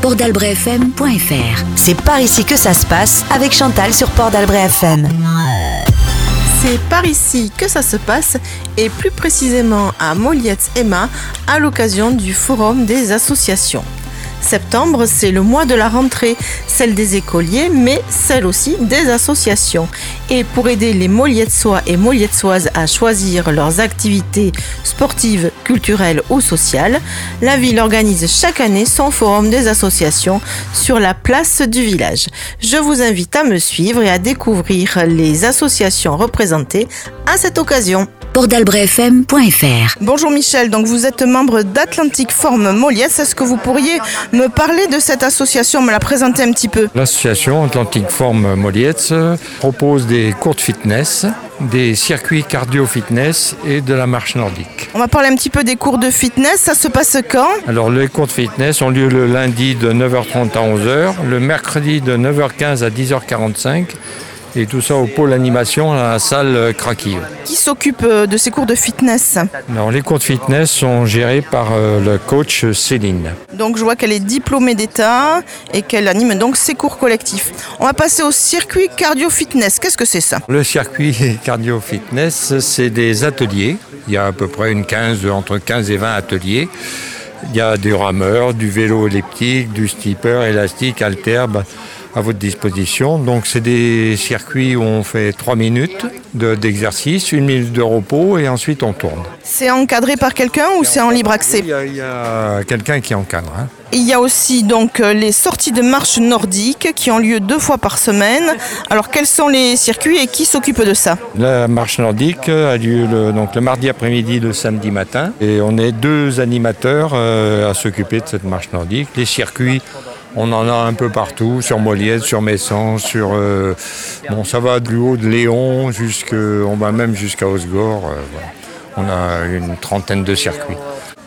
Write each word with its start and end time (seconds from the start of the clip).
portalbrefm.fr. 0.00 1.64
C'est 1.76 2.00
par 2.02 2.20
ici 2.20 2.44
que 2.44 2.56
ça 2.56 2.74
se 2.74 2.86
passe 2.86 3.24
avec 3.30 3.52
Chantal 3.52 3.92
sur 3.92 4.10
Port 4.10 4.30
d'Albret 4.30 4.66
FM. 4.66 5.08
C'est 6.62 6.80
par 6.88 7.04
ici 7.04 7.50
que 7.56 7.68
ça 7.68 7.82
se 7.82 7.96
passe 7.96 8.36
et 8.76 8.88
plus 8.88 9.10
précisément 9.10 9.92
à 9.98 10.14
Moliette 10.14 10.70
Emma 10.76 11.08
à 11.46 11.58
l'occasion 11.58 12.10
du 12.10 12.34
Forum 12.34 12.84
des 12.86 13.12
associations. 13.12 13.84
Septembre, 14.40 15.06
c'est 15.06 15.30
le 15.30 15.42
mois 15.42 15.64
de 15.64 15.74
la 15.74 15.88
rentrée, 15.88 16.36
celle 16.66 16.94
des 16.94 17.16
écoliers, 17.16 17.68
mais 17.68 18.00
celle 18.08 18.46
aussi 18.46 18.76
des 18.80 19.08
associations. 19.08 19.88
Et 20.28 20.44
pour 20.44 20.68
aider 20.68 20.92
les 20.92 21.08
Molietsois 21.08 21.82
et 21.86 21.96
Molietsoises 21.96 22.70
à 22.74 22.86
choisir 22.86 23.52
leurs 23.52 23.80
activités 23.80 24.52
sportives, 24.84 25.50
culturelles 25.64 26.22
ou 26.30 26.40
sociales, 26.40 27.00
la 27.42 27.56
ville 27.56 27.78
organise 27.78 28.26
chaque 28.30 28.60
année 28.60 28.86
son 28.86 29.10
forum 29.10 29.50
des 29.50 29.68
associations 29.68 30.40
sur 30.72 30.98
la 30.98 31.14
place 31.14 31.62
du 31.62 31.82
village. 31.82 32.26
Je 32.60 32.76
vous 32.76 33.02
invite 33.02 33.36
à 33.36 33.44
me 33.44 33.58
suivre 33.58 34.02
et 34.02 34.10
à 34.10 34.18
découvrir 34.18 35.04
les 35.06 35.44
associations 35.44 36.16
représentées 36.16 36.88
à 37.26 37.36
cette 37.36 37.58
occasion 37.58 38.08
portalbrefm.fr. 38.32 39.96
Bonjour 40.00 40.30
Michel, 40.30 40.70
donc 40.70 40.86
vous 40.86 41.06
êtes 41.06 41.22
membre 41.22 41.62
d'Atlantic 41.62 42.30
Form 42.32 42.70
Moliès. 42.72 43.18
Est-ce 43.18 43.34
que 43.34 43.44
vous 43.44 43.56
pourriez 43.56 43.98
me 44.32 44.48
parler 44.48 44.86
de 44.86 44.98
cette 44.98 45.22
association, 45.22 45.82
me 45.82 45.90
la 45.90 45.98
présenter 45.98 46.42
un 46.42 46.52
petit 46.52 46.68
peu? 46.68 46.88
L'association 46.94 47.64
Atlantic 47.64 48.08
Form 48.08 48.54
Moliès 48.54 49.12
propose 49.58 50.06
des 50.06 50.34
cours 50.38 50.54
de 50.54 50.60
fitness, 50.60 51.26
des 51.60 51.94
circuits 51.94 52.44
cardio-fitness 52.44 53.56
et 53.66 53.80
de 53.80 53.94
la 53.94 54.06
marche 54.06 54.36
nordique. 54.36 54.88
On 54.94 54.98
va 54.98 55.08
parler 55.08 55.28
un 55.28 55.34
petit 55.34 55.50
peu 55.50 55.64
des 55.64 55.76
cours 55.76 55.98
de 55.98 56.10
fitness. 56.10 56.60
Ça 56.60 56.74
se 56.74 56.88
passe 56.88 57.18
quand? 57.28 57.48
Alors 57.66 57.90
les 57.90 58.08
cours 58.08 58.26
de 58.26 58.32
fitness 58.32 58.80
ont 58.82 58.90
lieu 58.90 59.08
le 59.08 59.26
lundi 59.26 59.74
de 59.74 59.92
9h30 59.92 60.52
à 60.52 60.60
11h, 60.60 61.14
le 61.28 61.40
mercredi 61.40 62.00
de 62.00 62.16
9h15 62.16 62.84
à 62.84 62.90
10h45 62.90 63.86
et 64.56 64.66
tout 64.66 64.80
ça 64.80 64.96
au 64.96 65.06
pôle 65.06 65.32
animation 65.32 65.92
à 65.92 66.12
la 66.12 66.18
salle 66.18 66.74
Krakil. 66.76 67.18
Qui 67.44 67.56
s'occupe 67.56 68.02
euh, 68.04 68.26
de 68.26 68.36
ces 68.36 68.50
cours 68.50 68.66
de 68.66 68.74
fitness 68.74 69.38
Alors, 69.70 69.90
les 69.90 70.02
cours 70.02 70.18
de 70.18 70.24
fitness 70.24 70.70
sont 70.70 71.06
gérés 71.06 71.42
par 71.42 71.68
euh, 71.72 72.00
le 72.00 72.18
coach 72.18 72.70
Céline. 72.72 73.30
Donc 73.54 73.76
je 73.76 73.84
vois 73.84 73.96
qu'elle 73.96 74.12
est 74.12 74.20
diplômée 74.20 74.74
d'État 74.74 75.42
et 75.72 75.82
qu'elle 75.82 76.08
anime 76.08 76.34
donc 76.34 76.56
ses 76.56 76.74
cours 76.74 76.98
collectifs. 76.98 77.52
On 77.78 77.86
va 77.86 77.92
passer 77.92 78.22
au 78.22 78.30
circuit 78.30 78.88
cardio-fitness. 78.96 79.78
Qu'est-ce 79.78 79.98
que 79.98 80.04
c'est 80.04 80.20
ça? 80.20 80.38
Le 80.48 80.64
circuit 80.64 81.38
cardio-fitness, 81.44 82.58
c'est 82.60 82.90
des 82.90 83.24
ateliers. 83.24 83.76
Il 84.08 84.14
y 84.14 84.16
a 84.16 84.26
à 84.26 84.32
peu 84.32 84.48
près 84.48 84.72
une 84.72 84.84
15, 84.84 85.26
entre 85.26 85.58
15 85.58 85.90
et 85.90 85.96
20 85.96 86.14
ateliers. 86.14 86.68
Il 87.50 87.56
y 87.56 87.60
a 87.60 87.76
des 87.76 87.92
rameurs, 87.92 88.54
du 88.54 88.68
vélo 88.70 89.06
elliptique, 89.06 89.72
du 89.72 89.88
steeper, 89.88 90.44
élastique, 90.44 91.00
alterbe 91.00 91.64
à 92.14 92.20
votre 92.20 92.38
disposition. 92.38 93.18
Donc 93.18 93.46
c'est 93.46 93.60
des 93.60 94.16
circuits 94.16 94.76
où 94.76 94.82
on 94.82 95.02
fait 95.02 95.32
3 95.32 95.56
minutes 95.56 96.06
d'exercice, 96.34 97.32
une 97.32 97.44
minute 97.44 97.72
de 97.72 97.82
repos 97.82 98.38
et 98.38 98.48
ensuite 98.48 98.82
on 98.82 98.92
tourne. 98.92 99.22
C'est 99.42 99.70
encadré 99.70 100.16
par 100.16 100.34
quelqu'un 100.34 100.66
ou 100.78 100.84
c'est 100.84 101.00
en 101.00 101.10
libre 101.10 101.30
accès 101.32 101.58
Il 101.60 101.66
y 101.96 102.00
a, 102.00 102.62
quelqu'un 102.66 103.00
qui 103.00 103.14
encadre. 103.14 103.52
hein. 103.58 103.66
Il 103.92 104.02
y 104.06 104.12
a 104.12 104.20
aussi 104.20 104.62
donc 104.62 105.00
euh, 105.00 105.12
les 105.12 105.32
sorties 105.32 105.72
de 105.72 105.82
marche 105.82 106.18
nordique 106.18 106.92
qui 106.94 107.10
ont 107.10 107.18
lieu 107.18 107.40
deux 107.40 107.58
fois 107.58 107.76
par 107.76 107.98
semaine. 107.98 108.44
Alors 108.88 109.10
quels 109.10 109.26
sont 109.26 109.48
les 109.48 109.74
circuits 109.76 110.18
et 110.18 110.28
qui 110.28 110.44
s'occupe 110.44 110.80
de 110.84 110.94
ça? 110.94 111.18
La 111.36 111.66
marche 111.66 111.98
nordique 111.98 112.48
a 112.48 112.76
lieu 112.76 113.06
le, 113.10 113.32
donc 113.32 113.54
le 113.56 113.60
mardi 113.60 113.88
après-midi, 113.88 114.38
le 114.38 114.52
samedi 114.52 114.92
matin. 114.92 115.32
Et 115.40 115.60
on 115.60 115.76
est 115.76 115.90
deux 115.90 116.38
animateurs 116.38 117.10
euh, 117.14 117.68
à 117.68 117.74
s'occuper 117.74 118.20
de 118.20 118.26
cette 118.28 118.44
marche 118.44 118.68
nordique. 118.72 119.08
Les 119.16 119.24
circuits, 119.24 119.82
on 120.36 120.52
en 120.52 120.68
a 120.68 120.72
un 120.72 120.94
peu 120.94 121.10
partout, 121.10 121.62
sur 121.62 121.78
Moliette, 121.78 122.22
sur 122.22 122.40
Messan, 122.42 122.98
sur... 122.98 123.30
euh, 123.34 123.74
bon, 124.30 124.44
ça 124.44 124.60
va 124.60 124.80
du 124.80 124.96
haut 124.96 125.16
de 125.16 125.28
Léon, 125.28 125.90
jusque, 125.90 126.32
on 126.34 126.76
va 126.76 126.92
même 126.92 127.14
jusqu'à 127.14 127.46
Osgore. 127.48 128.10
euh. 128.10 128.20
On 128.96 129.04
a 129.08 129.46
une 129.46 129.76
trentaine 129.76 130.24
de 130.24 130.34
circuits. 130.34 130.76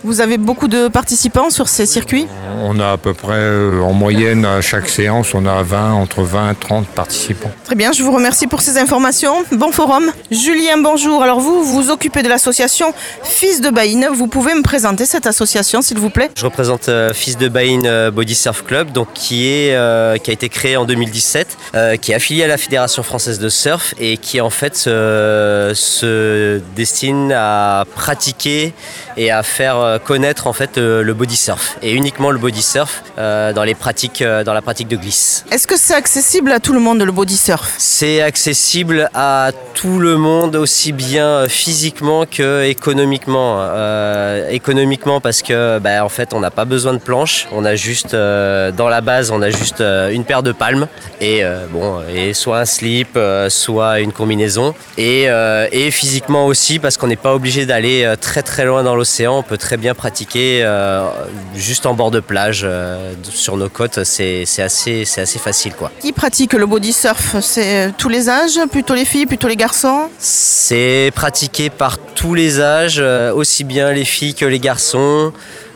Vous 0.05 0.19
avez 0.19 0.37
beaucoup 0.37 0.67
de 0.67 0.89
participants 0.89 1.49
sur 1.49 1.69
ces 1.69 1.85
circuits 1.85 2.27
On 2.61 2.77
a 2.81 2.91
à 2.91 2.97
peu 2.97 3.13
près, 3.13 3.37
euh, 3.37 3.79
en 3.81 3.93
moyenne, 3.93 4.43
à 4.43 4.59
chaque 4.59 4.89
séance, 4.89 5.33
on 5.33 5.45
a 5.45 5.63
20, 5.63 5.93
entre 5.93 6.23
20 6.23 6.51
et 6.51 6.55
30 6.55 6.87
participants. 6.87 7.51
Très 7.63 7.75
bien, 7.75 7.93
je 7.93 8.03
vous 8.03 8.11
remercie 8.11 8.47
pour 8.47 8.61
ces 8.61 8.77
informations. 8.77 9.45
Bon 9.53 9.71
forum. 9.71 10.11
Julien, 10.29 10.77
bonjour. 10.77 11.23
Alors 11.23 11.39
vous, 11.39 11.63
vous 11.63 11.89
occupez 11.89 12.21
de 12.21 12.27
l'association 12.27 12.93
Fils 13.23 13.61
de 13.61 13.69
Baïne. 13.69 14.09
Vous 14.13 14.27
pouvez 14.27 14.53
me 14.55 14.61
présenter 14.61 15.05
cette 15.05 15.25
association, 15.25 15.81
s'il 15.81 15.99
vous 15.99 16.09
plaît 16.09 16.29
Je 16.37 16.43
représente 16.43 16.89
euh, 16.89 17.13
Fils 17.13 17.37
de 17.37 17.47
Bain 17.47 17.85
euh, 17.85 18.11
Body 18.11 18.35
Surf 18.35 18.65
Club, 18.65 18.91
donc 18.91 19.07
qui 19.13 19.47
est 19.47 19.73
euh, 19.73 20.17
qui 20.17 20.31
a 20.31 20.33
été 20.33 20.49
créé 20.49 20.75
en 20.75 20.83
2017, 20.83 21.57
euh, 21.75 21.95
qui 21.95 22.11
est 22.11 22.15
affilié 22.15 22.43
à 22.43 22.47
la 22.47 22.57
Fédération 22.57 23.03
française 23.03 23.39
de 23.39 23.47
surf 23.47 23.95
et 23.99 24.17
qui 24.17 24.41
en 24.41 24.49
fait 24.49 24.83
euh, 24.87 25.73
se 25.73 26.59
destine 26.75 27.31
à 27.31 27.85
pratiquer 27.95 28.73
et 29.15 29.31
à 29.31 29.43
faire 29.43 29.77
euh, 29.77 29.92
connaître 29.99 30.47
en 30.47 30.53
fait 30.53 30.77
euh, 30.77 31.03
le 31.03 31.13
body 31.13 31.35
surf 31.35 31.77
et 31.81 31.93
uniquement 31.93 32.31
le 32.31 32.37
body 32.37 32.61
surf 32.61 33.03
euh, 33.17 33.53
dans 33.53 33.63
les 33.63 33.75
pratiques 33.75 34.21
euh, 34.21 34.43
dans 34.43 34.53
la 34.53 34.61
pratique 34.61 34.87
de 34.87 34.95
glisse. 34.95 35.45
Est-ce 35.51 35.67
que 35.67 35.77
c'est 35.77 35.95
accessible 35.95 36.51
à 36.51 36.59
tout 36.59 36.73
le 36.73 36.79
monde, 36.79 37.01
le 37.01 37.11
body 37.11 37.37
surf? 37.37 37.73
C'est 37.77 38.21
accessible 38.21 39.09
à 39.13 39.51
tout 39.73 39.99
le 39.99 40.17
monde, 40.17 40.55
aussi 40.55 40.91
bien 40.93 41.47
physiquement 41.49 42.25
que 42.25 42.65
économiquement. 42.65 43.57
Euh, 43.59 44.49
économiquement 44.49 45.19
parce 45.19 45.41
que, 45.41 45.79
bah, 45.79 46.05
en 46.05 46.09
fait, 46.09 46.33
on 46.33 46.39
n'a 46.39 46.51
pas 46.51 46.65
besoin 46.65 46.93
de 46.93 46.99
planches. 46.99 47.47
On 47.51 47.65
a 47.65 47.75
juste, 47.75 48.13
euh, 48.13 48.71
dans 48.71 48.87
la 48.87 49.01
base, 49.01 49.31
on 49.31 49.41
a 49.41 49.49
juste 49.49 49.81
euh, 49.81 50.09
une 50.09 50.23
paire 50.23 50.43
de 50.43 50.51
palmes 50.51 50.87
et 51.19 51.43
bon, 51.71 52.01
et 52.13 52.33
soit 52.33 52.59
un 52.59 52.65
slip, 52.65 53.17
soit 53.49 53.99
une 53.99 54.11
combinaison. 54.11 54.73
Et, 54.97 55.27
et 55.71 55.91
physiquement 55.91 56.45
aussi 56.45 56.79
parce 56.79 56.97
qu'on 56.97 57.07
n'est 57.07 57.15
pas 57.15 57.33
obligé 57.33 57.65
d'aller 57.65 58.13
très 58.19 58.41
très 58.41 58.65
loin 58.65 58.83
dans 58.83 58.95
l'océan. 58.95 59.37
On 59.37 59.43
peut 59.43 59.57
très 59.57 59.77
bien 59.77 59.82
pratiquer 59.93 60.61
euh, 60.63 61.09
juste 61.55 61.85
en 61.85 61.93
bord 61.93 62.11
de 62.11 62.21
plage 62.21 62.61
euh, 62.63 63.13
sur 63.29 63.57
nos 63.57 63.67
côtes. 63.67 64.05
C'est 64.05 64.45
assez, 64.59 65.03
c'est 65.03 65.21
assez 65.21 65.39
facile, 65.39 65.73
quoi. 65.73 65.91
Qui 65.99 66.13
pratique 66.13 66.53
le 66.53 66.65
body 66.65 66.93
surf? 66.93 67.35
C'est 67.41 67.91
tous 67.97 68.09
les 68.09 68.29
âges, 68.29 68.59
plutôt 68.71 68.95
les 68.95 69.03
filles, 69.03 69.25
plutôt 69.25 69.49
les 69.49 69.57
garçons? 69.57 70.09
C'est 70.17 71.11
pratiqué 71.13 71.69
par 71.69 71.97
tous 71.97 72.33
les 72.33 72.61
âges, 72.61 72.99
euh, 72.99 73.33
aussi 73.33 73.65
bien 73.65 73.91
les 73.91 74.05
filles 74.05 74.33
que 74.33 74.45
les 74.45 74.59
garçons. 74.59 75.33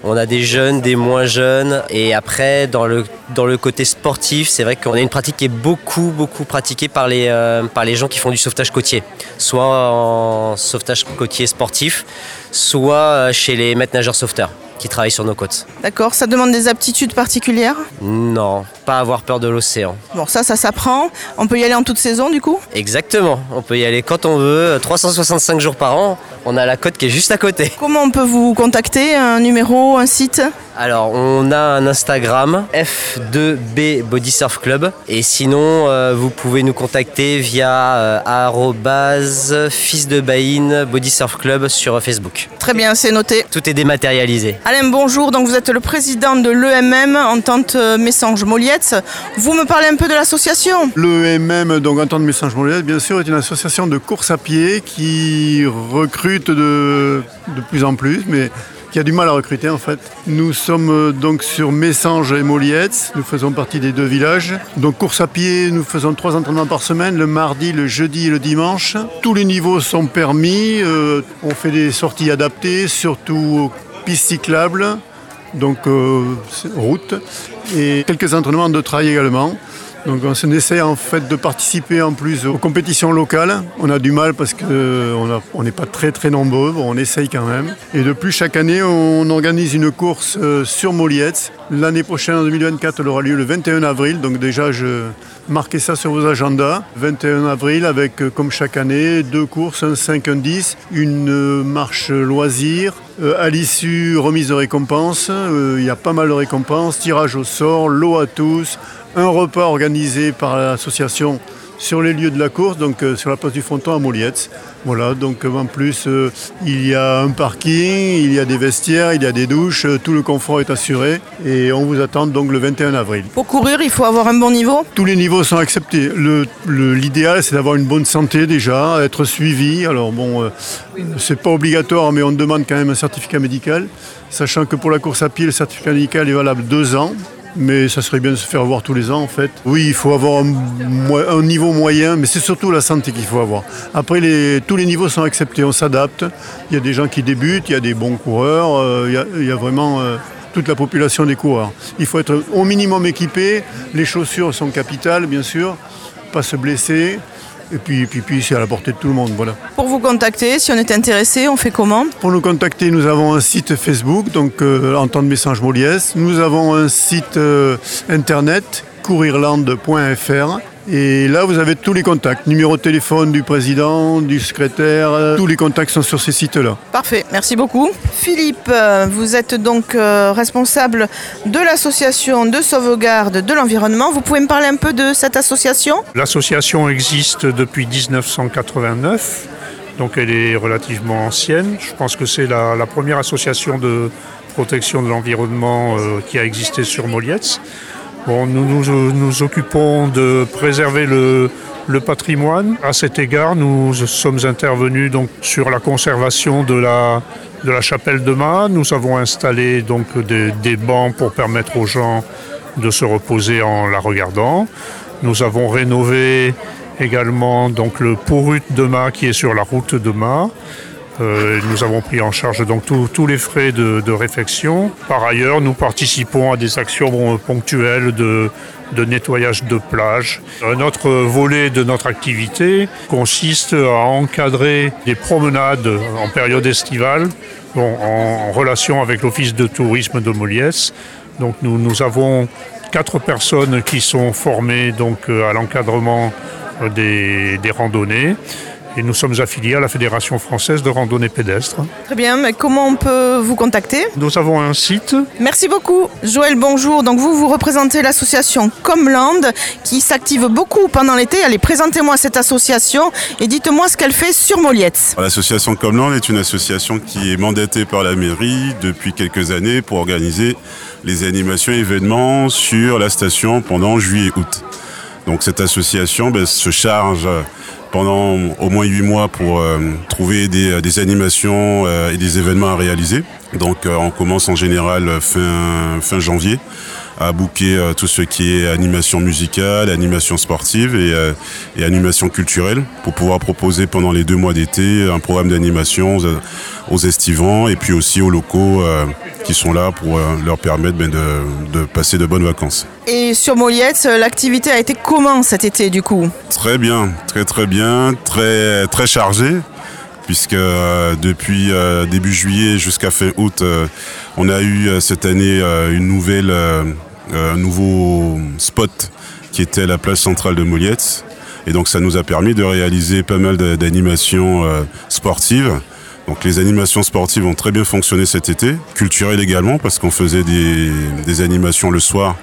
On 0.10 0.16
a 0.16 0.26
des 0.26 0.42
jeunes, 0.42 0.80
des 0.80 0.96
moins 0.96 1.26
jeunes. 1.26 1.84
Et 1.90 2.14
après, 2.14 2.66
dans 2.68 2.86
le, 2.86 3.58
côté 3.58 3.84
sportif, 3.84 4.48
c'est 4.48 4.64
vrai 4.64 4.78
qu'on 4.78 4.94
a 4.94 5.02
une 5.02 5.10
pratique 5.10 5.36
qui 5.36 5.46
est 5.46 5.50
beaucoup, 5.50 6.14
beaucoup 6.16 6.46
pratiquée 6.46 6.88
par 6.88 7.10
les, 7.10 7.28
euh, 7.28 7.64
par 7.66 7.84
les 7.84 7.98
gens 7.98 8.08
qui 8.08 8.18
font 8.18 8.32
du 8.32 8.38
sauvetage 8.38 8.72
côtier. 8.72 9.04
Soit 9.38 9.66
en 9.66 10.56
sauvetage 10.56 11.04
côtier 11.18 11.46
sportif, 11.46 12.06
soit 12.52 12.96
euh, 12.96 13.34
chez 13.34 13.58
les 13.58 13.76
maîtres 13.76 13.96
nageurs 13.96 14.16
sauveteurs 14.16 14.52
qui 14.78 14.90
travaillent 14.90 15.12
sur 15.12 15.24
nos 15.24 15.36
côtes. 15.36 15.66
D'accord, 15.84 16.14
ça 16.14 16.28
demande 16.28 16.52
des 16.52 16.68
aptitudes 16.68 17.14
particulières 17.14 17.76
Non, 18.02 18.66
pas 18.86 19.00
avoir 19.00 19.22
peur 19.22 19.40
de 19.40 19.48
l'océan. 19.48 19.96
Bon, 20.16 20.26
ça, 20.26 20.44
ça 20.44 20.56
s'apprend. 20.56 21.10
On 21.38 21.48
peut 21.48 21.60
y 21.60 21.64
aller 21.64 21.76
en 21.76 21.84
toute 21.84 21.98
saison, 21.98 22.30
du 22.30 22.42
coup 22.42 22.60
Exactement, 22.74 23.40
on 23.54 23.62
peut 23.62 23.78
y 23.78 23.86
aller 23.86 24.02
quand 24.02 24.26
on 24.26 24.38
veut, 24.38 24.80
365 24.82 25.60
jours 25.60 25.76
par 25.76 25.98
an. 25.98 26.18
On 26.46 26.56
a 26.56 26.66
la 26.66 26.78
côte 26.78 26.98
qui 26.98 27.08
est 27.08 27.10
juste 27.10 27.32
à 27.32 27.38
côté. 27.38 27.74
Comment 27.80 28.04
on 28.04 28.12
peut 28.12 28.24
vous 28.24 28.54
contacter 28.54 29.16
Un 29.16 29.42
numéro, 29.42 29.98
un 29.98 30.06
site 30.06 30.42
Alors, 30.78 31.12
on 31.12 31.52
a 31.52 31.58
un 31.58 31.86
Instagram, 31.86 32.66
F2B 32.74 34.04
Body 34.04 34.32
Surf 34.32 34.60
Club. 34.60 34.92
Et 35.10 35.24
sinon, 35.24 35.90
euh, 35.90 36.14
vous 36.16 36.30
pouvez 36.30 36.64
nous 36.64 36.74
contacter 36.74 37.40
via 37.40 37.96
euh, 37.98 39.70
fils 39.70 40.08
de 40.08 40.22
Baïn 40.22 40.86
Body 40.86 41.10
Surf 41.10 41.38
Club 41.38 41.68
sur 41.68 42.02
Facebook. 42.02 42.50
Très 42.60 42.74
bien, 42.74 42.96
c'est 42.96 43.12
noté. 43.12 43.46
Tout 43.52 43.70
est 43.70 43.74
dématérialisé. 43.74 44.56
Alain, 44.70 44.90
bonjour. 44.90 45.32
Donc, 45.32 45.48
vous 45.48 45.56
êtes 45.56 45.70
le 45.70 45.80
président 45.80 46.36
de 46.36 46.50
l'EMM, 46.50 47.16
Entente 47.16 47.76
euh, 47.78 47.98
Messange 47.98 48.44
Moliette. 48.44 48.98
Vous 49.38 49.54
me 49.54 49.64
parlez 49.64 49.88
un 49.88 49.96
peu 49.96 50.10
de 50.10 50.14
l'association 50.14 50.92
L'EMM, 50.98 51.80
donc 51.80 52.00
Entente 52.00 52.24
Message 52.24 52.54
Moliette, 52.54 52.86
bien 52.86 53.00
sûr, 53.00 53.22
est 53.22 53.28
une 53.30 53.36
association 53.36 53.88
de 53.88 53.98
course 53.98 54.30
à 54.30 54.38
pied 54.38 54.82
qui 54.86 55.64
recrute 55.66 56.52
de, 56.52 57.24
plus 57.70 57.86
en 57.86 57.96
plus, 57.96 58.26
mais 58.28 58.52
qui 58.92 59.00
a 59.00 59.04
du 59.04 59.14
mal 59.14 59.30
à 59.30 59.32
recruter 59.32 59.70
en 59.70 59.78
fait. 59.78 60.00
Nous 60.28 60.52
sommes 60.52 60.90
euh, 60.90 61.12
donc 61.14 61.44
sur 61.44 61.72
Messange 61.72 62.34
et 62.34 62.44
Moliette, 62.44 63.14
nous 63.16 63.24
faisons 63.24 63.52
partie 63.52 63.80
des 63.80 63.94
deux 63.94 64.06
villages. 64.06 64.56
Donc 64.76 64.98
course 64.98 65.22
à 65.22 65.28
pied, 65.28 65.72
nous 65.72 65.84
faisons 65.84 66.14
trois 66.14 66.36
entraînements 66.36 66.66
par 66.66 66.82
semaine, 66.82 67.16
le 67.18 67.28
mardi, 67.28 67.72
le 67.72 67.88
jeudi 67.88 68.28
et 68.28 68.30
le 68.30 68.40
dimanche. 68.40 68.98
Tous 69.22 69.34
les 69.34 69.46
niveaux 69.46 69.80
sont 69.80 70.08
permis, 70.08 70.82
euh, 70.82 71.22
on 71.44 71.52
fait 71.52 71.72
des 71.72 71.92
sorties 71.94 72.32
adaptées, 72.32 72.90
surtout 72.90 73.72
pistes 74.08 74.28
cyclables, 74.28 75.00
donc 75.54 75.80
euh, 75.86 76.24
route, 76.78 77.14
et 77.76 78.06
quelques 78.08 78.34
entraînements 78.34 78.70
de 78.70 78.80
trail 78.80 79.10
également. 79.10 79.54
Donc 80.06 80.22
on 80.24 80.52
essaie 80.52 80.80
en 80.80 80.96
fait 80.96 81.28
de 81.28 81.36
participer 81.36 82.02
en 82.02 82.14
plus 82.14 82.46
aux 82.46 82.58
compétitions 82.58 83.12
locales. 83.12 83.64
On 83.80 83.90
a 83.90 84.00
du 84.00 84.14
mal 84.14 84.34
parce 84.34 84.54
qu'on 84.54 85.64
n'est 85.64 85.72
pas 85.72 85.86
très 85.86 86.14
très 86.14 86.30
nombreux, 86.30 86.74
on 86.78 86.96
essaye 86.96 87.28
quand 87.28 87.46
même. 87.46 87.76
Et 87.94 88.02
depuis 88.04 88.32
chaque 88.32 88.56
année, 88.56 88.82
on 88.82 89.30
organise 89.30 89.74
une 89.74 89.92
course 89.92 90.38
euh, 90.42 90.64
sur 90.64 90.94
Molietz. 90.94 91.52
L'année 91.70 92.04
prochaine, 92.04 92.36
en 92.36 92.44
2024, 92.44 93.02
elle 93.02 93.08
aura 93.10 93.22
lieu 93.22 93.36
le 93.36 93.44
21 93.44 93.84
avril. 93.84 94.22
Donc 94.22 94.40
déjà, 94.40 94.72
je 94.72 95.08
marquez 95.50 95.80
ça 95.80 95.98
sur 95.98 96.12
vos 96.12 96.26
agendas. 96.26 96.84
21 96.96 97.46
avril 97.46 97.86
avec, 97.86 98.22
euh, 98.22 98.30
comme 98.30 98.52
chaque 98.52 98.78
année, 98.78 99.24
deux 99.24 99.46
courses, 99.46 99.84
un 99.84 99.96
5, 99.96 100.30
un 100.30 100.38
10, 100.38 100.78
une 100.94 101.30
euh, 101.30 101.64
marche 101.64 102.12
loisir. 102.12 102.94
À 103.20 103.50
l'issue, 103.50 104.16
remise 104.16 104.50
de 104.50 104.54
récompenses. 104.54 105.32
Il 105.32 105.84
y 105.84 105.90
a 105.90 105.96
pas 105.96 106.14
mal 106.14 106.28
de 106.28 106.34
récompenses, 106.34 107.00
tirage 107.00 107.36
au 107.36 107.44
sort, 107.44 107.90
l'eau 107.90 108.20
à 108.20 108.28
tous, 108.28 108.78
un 109.16 109.28
repas 109.28 109.64
organisé 109.64 110.32
par 110.32 110.56
l'association 110.56 111.40
sur 111.78 112.02
les 112.02 112.14
lieux 112.14 112.32
de 112.32 112.40
la 112.40 112.50
course, 112.50 112.78
donc 112.78 113.04
euh, 113.04 113.16
sur 113.16 113.30
la 113.30 113.38
place 113.38 113.54
du 113.54 113.62
Fronton 113.62 113.94
à 113.96 114.00
Molietz. 114.00 114.50
Voilà, 114.86 115.14
donc 115.14 115.46
euh, 115.46 115.50
en 115.50 115.66
plus, 115.66 116.08
euh, 116.08 116.32
il 116.66 116.88
y 116.88 116.96
a 116.96 117.22
un 117.22 117.30
parking, 117.30 118.24
il 118.24 118.34
y 118.34 118.40
a 118.40 118.46
des 118.46 118.58
vestiaires, 118.58 119.14
il 119.14 119.24
y 119.24 119.26
a 119.26 119.32
des 119.32 119.48
douches, 119.48 119.86
tout 120.04 120.14
le 120.14 120.22
confort 120.22 120.60
est 120.62 120.70
assuré 120.70 121.22
et 121.46 121.72
on 121.72 121.86
vous 121.86 122.02
attend 122.02 122.28
donc 122.28 122.52
le 122.52 122.58
21 122.58 122.94
avril. 122.94 123.24
Pour 123.34 123.46
courir, 123.46 123.82
il 123.82 123.90
faut 123.90 124.06
avoir 124.06 124.28
un 124.28 124.34
bon 124.34 124.52
niveau? 124.52 124.86
Tous 124.96 125.06
les 125.06 125.16
niveaux 125.16 125.44
sont 125.44 125.58
acceptés. 125.58 126.10
L'idéal, 126.68 127.44
c'est 127.44 127.56
d'avoir 127.56 127.76
une 127.76 127.86
bonne 127.86 128.06
santé 128.06 128.48
déjà, 128.48 129.04
être 129.04 129.24
suivi. 129.24 129.86
Alors 129.86 130.12
bon, 130.12 130.50
c'est 131.18 131.40
pas 131.40 131.52
obligatoire, 131.52 132.12
mais 132.12 132.24
on 132.24 132.32
demande 132.32 132.64
quand 132.68 132.76
même 132.76 132.90
un 132.90 132.96
certificat 132.96 133.40
médical, 133.40 133.88
sachant 134.30 134.66
que 134.66 134.76
pour 134.76 134.92
la 134.92 135.00
course 135.00 135.22
à 135.22 135.30
pied, 135.30 135.46
le 135.46 135.52
certificat 135.52 135.94
médical 135.94 136.28
est 136.30 136.34
valable 136.34 136.64
deux 136.66 136.96
ans 136.96 137.14
mais 137.58 137.88
ça 137.90 138.02
serait 138.02 138.20
bien 138.20 138.32
de 138.32 138.36
se 138.36 138.46
faire 138.46 138.64
voir 138.64 138.82
tous 138.82 138.94
les 138.94 139.12
ans 139.12 139.22
en 139.22 139.28
fait. 139.28 139.52
Oui, 139.66 139.86
il 139.88 139.94
faut 139.94 140.14
avoir 140.14 140.44
un, 140.44 141.42
niveau 141.42 141.74
moyen, 141.74 142.16
mais 142.16 142.26
c'est 142.26 142.40
surtout 142.40 142.72
la 142.72 142.82
santé 142.82 143.12
qu'il 143.12 143.24
faut 143.24 143.40
avoir. 143.40 143.64
Après, 143.94 144.20
tous 144.66 144.76
les 144.76 144.86
niveaux 144.86 145.10
sont 145.10 145.24
acceptés, 145.24 145.64
on 145.64 145.72
s'adapte. 145.72 146.26
Il 146.70 146.76
y 146.76 146.78
a 146.78 146.80
des 146.80 146.94
gens 146.94 147.08
qui 147.08 147.24
débutent, 147.24 147.70
il 147.70 147.74
y 147.74 147.76
a 147.76 147.80
des 147.80 147.94
bons 147.94 148.18
coureurs, 148.18 148.78
euh, 148.78 149.26
il, 149.38 149.46
y 149.46 149.52
a, 149.52 149.56
vraiment 149.56 150.02
euh, 150.02 150.18
toute 150.54 150.68
la 150.68 150.76
population 150.76 151.26
des 151.26 151.36
coureurs. 151.36 151.72
Il 152.00 152.06
faut 152.06 152.20
être 152.20 152.44
au 152.54 152.64
minimum 152.64 153.06
équipé, 153.06 153.64
les 153.94 154.06
chaussures 154.06 154.54
sont 154.54 154.70
capitales 154.70 155.26
bien 155.26 155.44
sûr, 155.44 155.78
pas 156.32 156.44
se 156.44 156.56
blesser. 156.56 157.20
Et 157.74 157.78
puis, 157.78 158.06
puis, 158.06 158.22
puis 158.22 158.42
c'est 158.42 158.56
à 158.56 158.60
la 158.60 158.68
portée 158.68 158.92
de 158.92 158.98
tout 158.98 159.08
le 159.08 159.14
monde. 159.14 159.32
Voilà. 159.36 159.56
Pour 159.76 159.88
vous 159.88 160.00
contacter, 160.00 160.60
si 160.60 160.72
on 160.72 160.76
est 160.76 160.92
intéressé, 160.92 161.48
on 161.48 161.58
fait 161.58 161.72
comment 161.72 162.06
Pour 162.20 162.32
nous 162.32 162.42
contacter, 162.42 162.92
nous 162.92 163.06
avons 163.06 163.34
un 163.34 163.42
site 163.42 163.76
Facebook, 163.76 164.32
donc 164.32 164.62
euh, 164.62 164.96
en 164.96 165.08
temps 165.08 165.24
de 165.24 165.28
message 165.28 165.62
Moliès. 165.62 166.16
Nous 166.16 166.40
avons 166.40 166.76
un 166.76 166.88
site 166.88 167.38
euh, 167.38 167.78
internet, 168.10 168.84
courirland.fr. 169.04 170.60
Et 170.90 171.28
là, 171.28 171.44
vous 171.44 171.60
avez 171.60 171.76
tous 171.76 171.92
les 171.92 172.02
contacts, 172.02 172.48
numéro 172.48 172.78
de 172.78 172.82
téléphone 172.82 173.34
du 173.34 173.44
président, 173.44 174.22
du 174.22 174.40
secrétaire, 174.40 175.12
euh, 175.12 175.36
tous 175.36 175.46
les 175.46 175.58
contacts 175.58 175.92
sont 175.92 176.02
sur 176.02 176.22
ces 176.22 176.32
sites-là. 176.32 176.78
Parfait, 176.94 177.26
merci 177.34 177.58
beaucoup. 177.58 177.90
Philippe, 178.14 178.70
euh, 178.70 179.06
vous 179.12 179.36
êtes 179.36 179.56
donc 179.56 179.96
euh, 179.96 180.32
responsable 180.32 181.10
de 181.46 181.60
l'association 181.60 182.46
de 182.46 182.62
sauvegarde 182.62 183.40
de 183.46 183.54
l'environnement. 183.54 184.14
Vous 184.14 184.22
pouvez 184.22 184.40
me 184.40 184.48
parler 184.48 184.68
un 184.68 184.78
peu 184.78 184.94
de 184.94 185.12
cette 185.14 185.36
association? 185.36 185.98
L'association 186.16 186.88
existe 186.88 187.46
depuis 187.46 187.86
1989, 187.86 189.48
donc 189.98 190.14
elle 190.16 190.30
est 190.30 190.56
relativement 190.56 191.26
ancienne. 191.26 191.76
Je 191.82 191.94
pense 191.96 192.16
que 192.16 192.26
c'est 192.26 192.48
la, 192.48 192.78
première 192.86 193.18
association 193.18 193.78
de 193.78 194.10
protection 194.54 195.04
de 195.04 195.10
l'environnement 195.10 195.98
qui 196.30 196.40
a 196.40 196.46
existé 196.46 196.86
sur 196.86 197.08
Molietz 197.08 197.60
nous, 198.28 199.12
nous 199.14 199.44
occupons 199.44 200.08
de 200.08 200.46
préserver 200.52 201.06
le, 201.06 201.50
patrimoine. 202.06 202.76
À 202.84 202.94
cet 202.94 203.20
égard, 203.20 203.56
nous 203.56 203.94
sommes 203.94 204.40
intervenus 204.44 205.10
donc 205.10 205.30
sur 205.42 205.70
la 205.70 205.80
conservation 205.80 206.64
de 206.64 206.74
la, 206.74 207.22
chapelle 207.82 208.24
de 208.24 208.34
Mât. 208.34 208.68
Nous 208.70 208.94
avons 208.94 209.18
installé 209.18 209.82
donc 209.82 210.18
des, 210.18 210.76
bancs 210.76 211.16
pour 211.16 211.32
permettre 211.32 211.78
aux 211.78 211.86
gens 211.86 212.24
de 212.78 212.92
se 212.92 213.06
reposer 213.06 213.62
en 213.62 213.88
la 213.88 214.00
regardant. 214.00 214.68
Nous 215.24 215.42
avons 215.42 215.70
rénové 215.70 216.54
également 217.00 217.70
donc 217.70 218.00
le 218.00 218.16
Pourut 218.16 218.62
de 218.72 218.84
Mât 218.84 219.12
qui 219.12 219.28
est 219.28 219.34
sur 219.34 219.54
la 219.54 219.64
route 219.64 219.96
de 219.96 220.12
Mât. 220.12 220.50
Euh, 221.20 221.60
nous 221.72 221.84
avons 221.84 222.02
pris 222.02 222.22
en 222.22 222.32
charge 222.32 222.66
donc 222.66 222.84
tous 222.86 223.28
les 223.28 223.38
frais 223.38 223.72
de, 223.72 224.12
réfection. 224.12 224.92
Par 225.08 225.24
ailleurs, 225.24 225.62
nous 225.62 225.74
participons 225.74 226.52
à 226.52 226.58
des 226.58 226.78
actions 226.80 227.38
ponctuelles 227.38 228.14
de, 228.14 228.50
nettoyage 229.06 229.64
de 229.64 229.78
plage. 229.78 230.42
Un 230.64 230.80
autre 230.82 231.10
volet 231.10 231.70
de 231.70 231.84
notre 231.84 232.08
activité 232.08 232.88
consiste 233.10 233.74
à 233.74 234.06
encadrer 234.06 234.92
des 235.06 235.16
promenades 235.16 235.90
en 236.24 236.30
période 236.30 236.66
estivale 236.66 237.28
en, 237.76 238.52
relation 238.52 239.02
avec 239.02 239.22
l'Office 239.22 239.54
de 239.54 239.68
tourisme 239.68 240.22
de 240.22 240.32
Moliès. 240.32 240.94
Donc 241.40 241.56
nous, 241.62 242.02
avons 242.02 242.48
quatre 242.92 243.20
personnes 243.20 243.82
qui 243.84 244.02
sont 244.02 244.34
formées 244.34 244.92
donc, 244.92 245.30
à 245.30 245.54
l'encadrement 245.54 246.32
des 246.96 247.72
randonnées 247.76 248.36
et 248.98 249.04
nous 249.04 249.14
sommes 249.14 249.40
affiliés 249.40 249.76
à 249.76 249.80
la 249.80 249.88
Fédération 249.88 250.40
française 250.40 250.82
de 250.82 250.90
randonnée 250.90 251.30
pédestre. 251.30 251.78
Très 252.06 252.16
bien, 252.16 252.36
mais 252.38 252.54
comment 252.54 252.88
on 252.88 252.96
peut 252.96 253.38
vous 253.38 253.56
contacter? 253.56 254.06
Nous 254.18 254.38
avons 254.38 254.60
un 254.60 254.74
site. 254.74 255.16
Merci 255.40 255.68
beaucoup. 255.68 256.10
Joël, 256.24 256.56
bonjour. 256.56 257.04
Donc 257.04 257.20
vous, 257.20 257.36
vous 257.36 257.48
représentez 257.48 258.02
l'association 258.02 258.72
Comland 258.82 259.42
qui 259.84 260.02
s'active 260.02 260.48
beaucoup 260.48 260.88
pendant 260.88 261.16
l'été. 261.16 261.44
Allez, 261.44 261.60
présentez-moi 261.60 262.18
cette 262.18 262.38
association 262.38 263.12
et 263.40 263.48
dites-moi 263.48 263.88
ce 263.88 263.98
qu'elle 263.98 264.14
fait 264.14 264.34
sur 264.34 264.60
Molietz. 264.60 265.16
L'association 265.18 265.76
Comland 265.76 266.14
est 266.14 266.28
une 266.30 266.38
association 266.38 267.00
qui 267.00 267.32
est 267.32 267.38
mandatée 267.38 267.86
par 267.86 268.04
la 268.04 268.16
mairie 268.16 268.74
depuis 268.82 269.14
quelques 269.14 269.52
années 269.52 269.82
pour 269.84 270.00
organiser 270.00 270.58
les 271.04 271.24
animations 271.24 271.72
et 271.72 271.78
événements 271.78 272.50
sur 272.50 272.98
la 272.98 273.10
station 273.10 273.62
pendant 273.62 274.00
juillet-août. 274.00 274.64
Donc 275.28 275.44
cette 275.44 275.60
association 275.60 276.32
ben, 276.32 276.46
se 276.46 276.72
charge 276.72 277.28
pendant 277.92 278.38
au 278.60 278.70
moins 278.70 278.86
huit 278.86 279.02
mois 279.02 279.28
pour 279.28 279.60
euh, 279.60 279.80
trouver 280.10 280.48
des, 280.48 280.72
euh, 280.72 281.02
animations 281.02 281.84
euh, 281.86 282.12
et 282.12 282.18
des 282.18 282.40
événements 282.40 282.70
à 282.70 282.76
réaliser. 282.76 283.24
Donc 283.54 283.86
on 283.86 284.12
commence 284.12 284.50
en 284.50 284.56
général 284.56 285.22
fin 285.22 286.20
janvier 286.20 286.60
à 287.20 287.32
booker 287.32 287.94
tout 287.96 288.08
ce 288.08 288.22
qui 288.22 288.58
est 288.58 288.68
animation 288.68 289.20
musicale, 289.20 289.90
animation 289.90 290.38
sportive 290.38 290.96
et, 290.96 291.84
animation 291.84 292.30
culturelle 292.30 292.84
pour 293.04 293.14
pouvoir 293.14 293.40
proposer 293.40 293.88
pendant 293.88 294.12
les 294.12 294.24
deux 294.24 294.36
mois 294.36 294.54
d'été 294.54 295.10
un 295.10 295.20
programme 295.20 295.50
d'animation 295.50 296.18
aux, 296.90 296.98
estivants 296.98 297.68
et 297.68 297.76
puis 297.76 297.94
aussi 297.94 298.22
aux 298.22 298.30
locaux 298.30 298.84
qui 299.44 299.54
sont 299.54 299.74
là 299.74 299.92
pour 299.92 300.20
leur 300.46 300.58
permettre 300.58 300.98
ben, 300.98 301.10
de 301.10 301.86
passer 301.86 302.18
de 302.18 302.26
bonnes 302.26 302.46
vacances. 302.46 302.88
Et 303.08 303.34
sur 303.34 303.56
Moliette, 303.56 304.08
l'activité 304.20 304.70
a 304.70 304.80
été 304.80 304.94
comment 304.94 305.42
cet 305.44 305.64
été 305.64 305.90
du 305.90 306.02
coup? 306.02 306.30
Très 306.50 306.78
bien, 306.78 307.12
très 307.28 307.46
très 307.46 307.66
bien, 307.66 308.14
très 308.26 308.86
très 308.88 309.08
chargé 309.08 309.58
puisque 310.28 310.54
euh, 310.54 311.16
depuis 311.16 311.72
euh, 311.72 312.06
début 312.06 312.34
juillet 312.34 312.78
jusqu'à 312.78 313.10
fin 313.10 313.32
août, 313.38 313.62
euh, 313.62 313.88
on 314.36 314.50
a 314.50 314.62
eu 314.62 314.90
cette 315.00 315.26
année 315.26 315.62
une 315.90 316.08
nouvelle, 316.08 316.54
un 317.34 317.58
nouveau 317.58 318.40
spot 318.58 319.12
qui 319.52 319.62
était 319.62 319.88
la 319.88 319.98
place 319.98 320.20
centrale 320.20 320.56
de 320.56 320.64
Moliette. 320.64 321.26
Et 321.66 321.72
donc 321.72 321.88
ça 321.88 322.00
nous 322.00 322.18
a 322.18 322.24
permis 322.24 322.54
de 322.54 322.64
réaliser 322.64 323.24
pas 323.24 323.38
mal 323.38 323.58
d'animations 323.58 324.64
sportives. 325.10 325.80
Donc 326.28 326.44
les 326.44 326.60
animations 326.60 327.04
sportives 327.04 327.46
ont 327.46 327.56
très 327.56 327.72
bien 327.72 327.86
fonctionné 327.86 328.26
cet 328.26 328.50
été, 328.50 328.76
culturelles 328.96 329.40
également 329.40 329.78
parce 329.78 329.98
qu'on 329.98 330.12
faisait 330.12 330.44
des, 330.44 330.92
des 331.26 331.42
animations 331.42 331.90
le 331.90 332.00
soir 332.00 332.36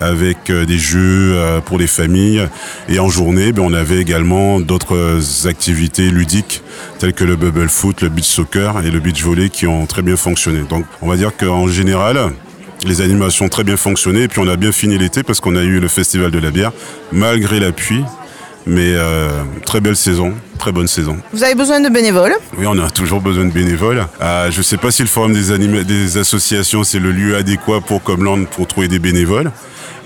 avec 0.00 0.50
euh, 0.50 0.64
des 0.64 0.78
jeux 0.78 1.32
euh, 1.34 1.60
pour 1.60 1.78
les 1.78 1.86
familles. 1.86 2.46
Et 2.88 2.98
en 2.98 3.08
journée, 3.08 3.52
ben, 3.52 3.62
on 3.62 3.72
avait 3.72 3.98
également 3.98 4.60
d'autres 4.60 5.46
activités 5.46 6.10
ludiques 6.10 6.62
telles 6.98 7.12
que 7.12 7.24
le 7.24 7.36
bubble 7.36 7.68
foot, 7.68 8.02
le 8.02 8.08
beach 8.08 8.26
soccer 8.26 8.84
et 8.84 8.90
le 8.90 9.00
beach 9.00 9.22
volley 9.22 9.48
qui 9.48 9.66
ont 9.66 9.86
très 9.86 10.02
bien 10.02 10.16
fonctionné. 10.16 10.60
Donc 10.68 10.84
on 11.02 11.08
va 11.08 11.16
dire 11.16 11.36
qu'en 11.36 11.66
général, 11.68 12.32
les 12.86 13.00
animations 13.00 13.46
ont 13.46 13.48
très 13.48 13.64
bien 13.64 13.76
fonctionné 13.76 14.22
et 14.22 14.28
puis 14.28 14.40
on 14.40 14.48
a 14.48 14.56
bien 14.56 14.72
fini 14.72 14.96
l'été 14.96 15.22
parce 15.22 15.40
qu'on 15.40 15.56
a 15.56 15.62
eu 15.62 15.80
le 15.80 15.88
festival 15.88 16.30
de 16.30 16.38
la 16.38 16.50
bière 16.50 16.72
malgré 17.12 17.60
la 17.60 17.72
pluie. 17.72 18.04
Mais 18.66 18.94
euh, 18.94 19.28
très 19.64 19.80
belle 19.80 19.96
saison 19.96 20.34
très 20.56 20.72
bonne 20.72 20.88
saison. 20.88 21.18
Vous 21.32 21.44
avez 21.44 21.54
besoin 21.54 21.80
de 21.80 21.88
bénévoles? 21.88 22.34
Oui, 22.58 22.66
on 22.66 22.78
a 22.78 22.90
toujours 22.90 23.20
besoin 23.20 23.44
de 23.44 23.52
bénévoles. 23.52 24.06
Euh, 24.20 24.50
je 24.50 24.58
ne 24.58 24.62
sais 24.62 24.76
pas 24.76 24.90
si 24.90 25.02
le 25.02 25.08
forum 25.08 25.32
des, 25.32 25.52
anima- 25.52 25.84
des 25.84 26.18
associations, 26.18 26.84
c'est 26.84 26.98
le 26.98 27.12
lieu 27.12 27.36
adéquat 27.36 27.80
pour 27.80 28.02
Comland 28.02 28.44
pour 28.44 28.66
trouver 28.66 28.88
des 28.88 28.98
bénévoles. 28.98 29.50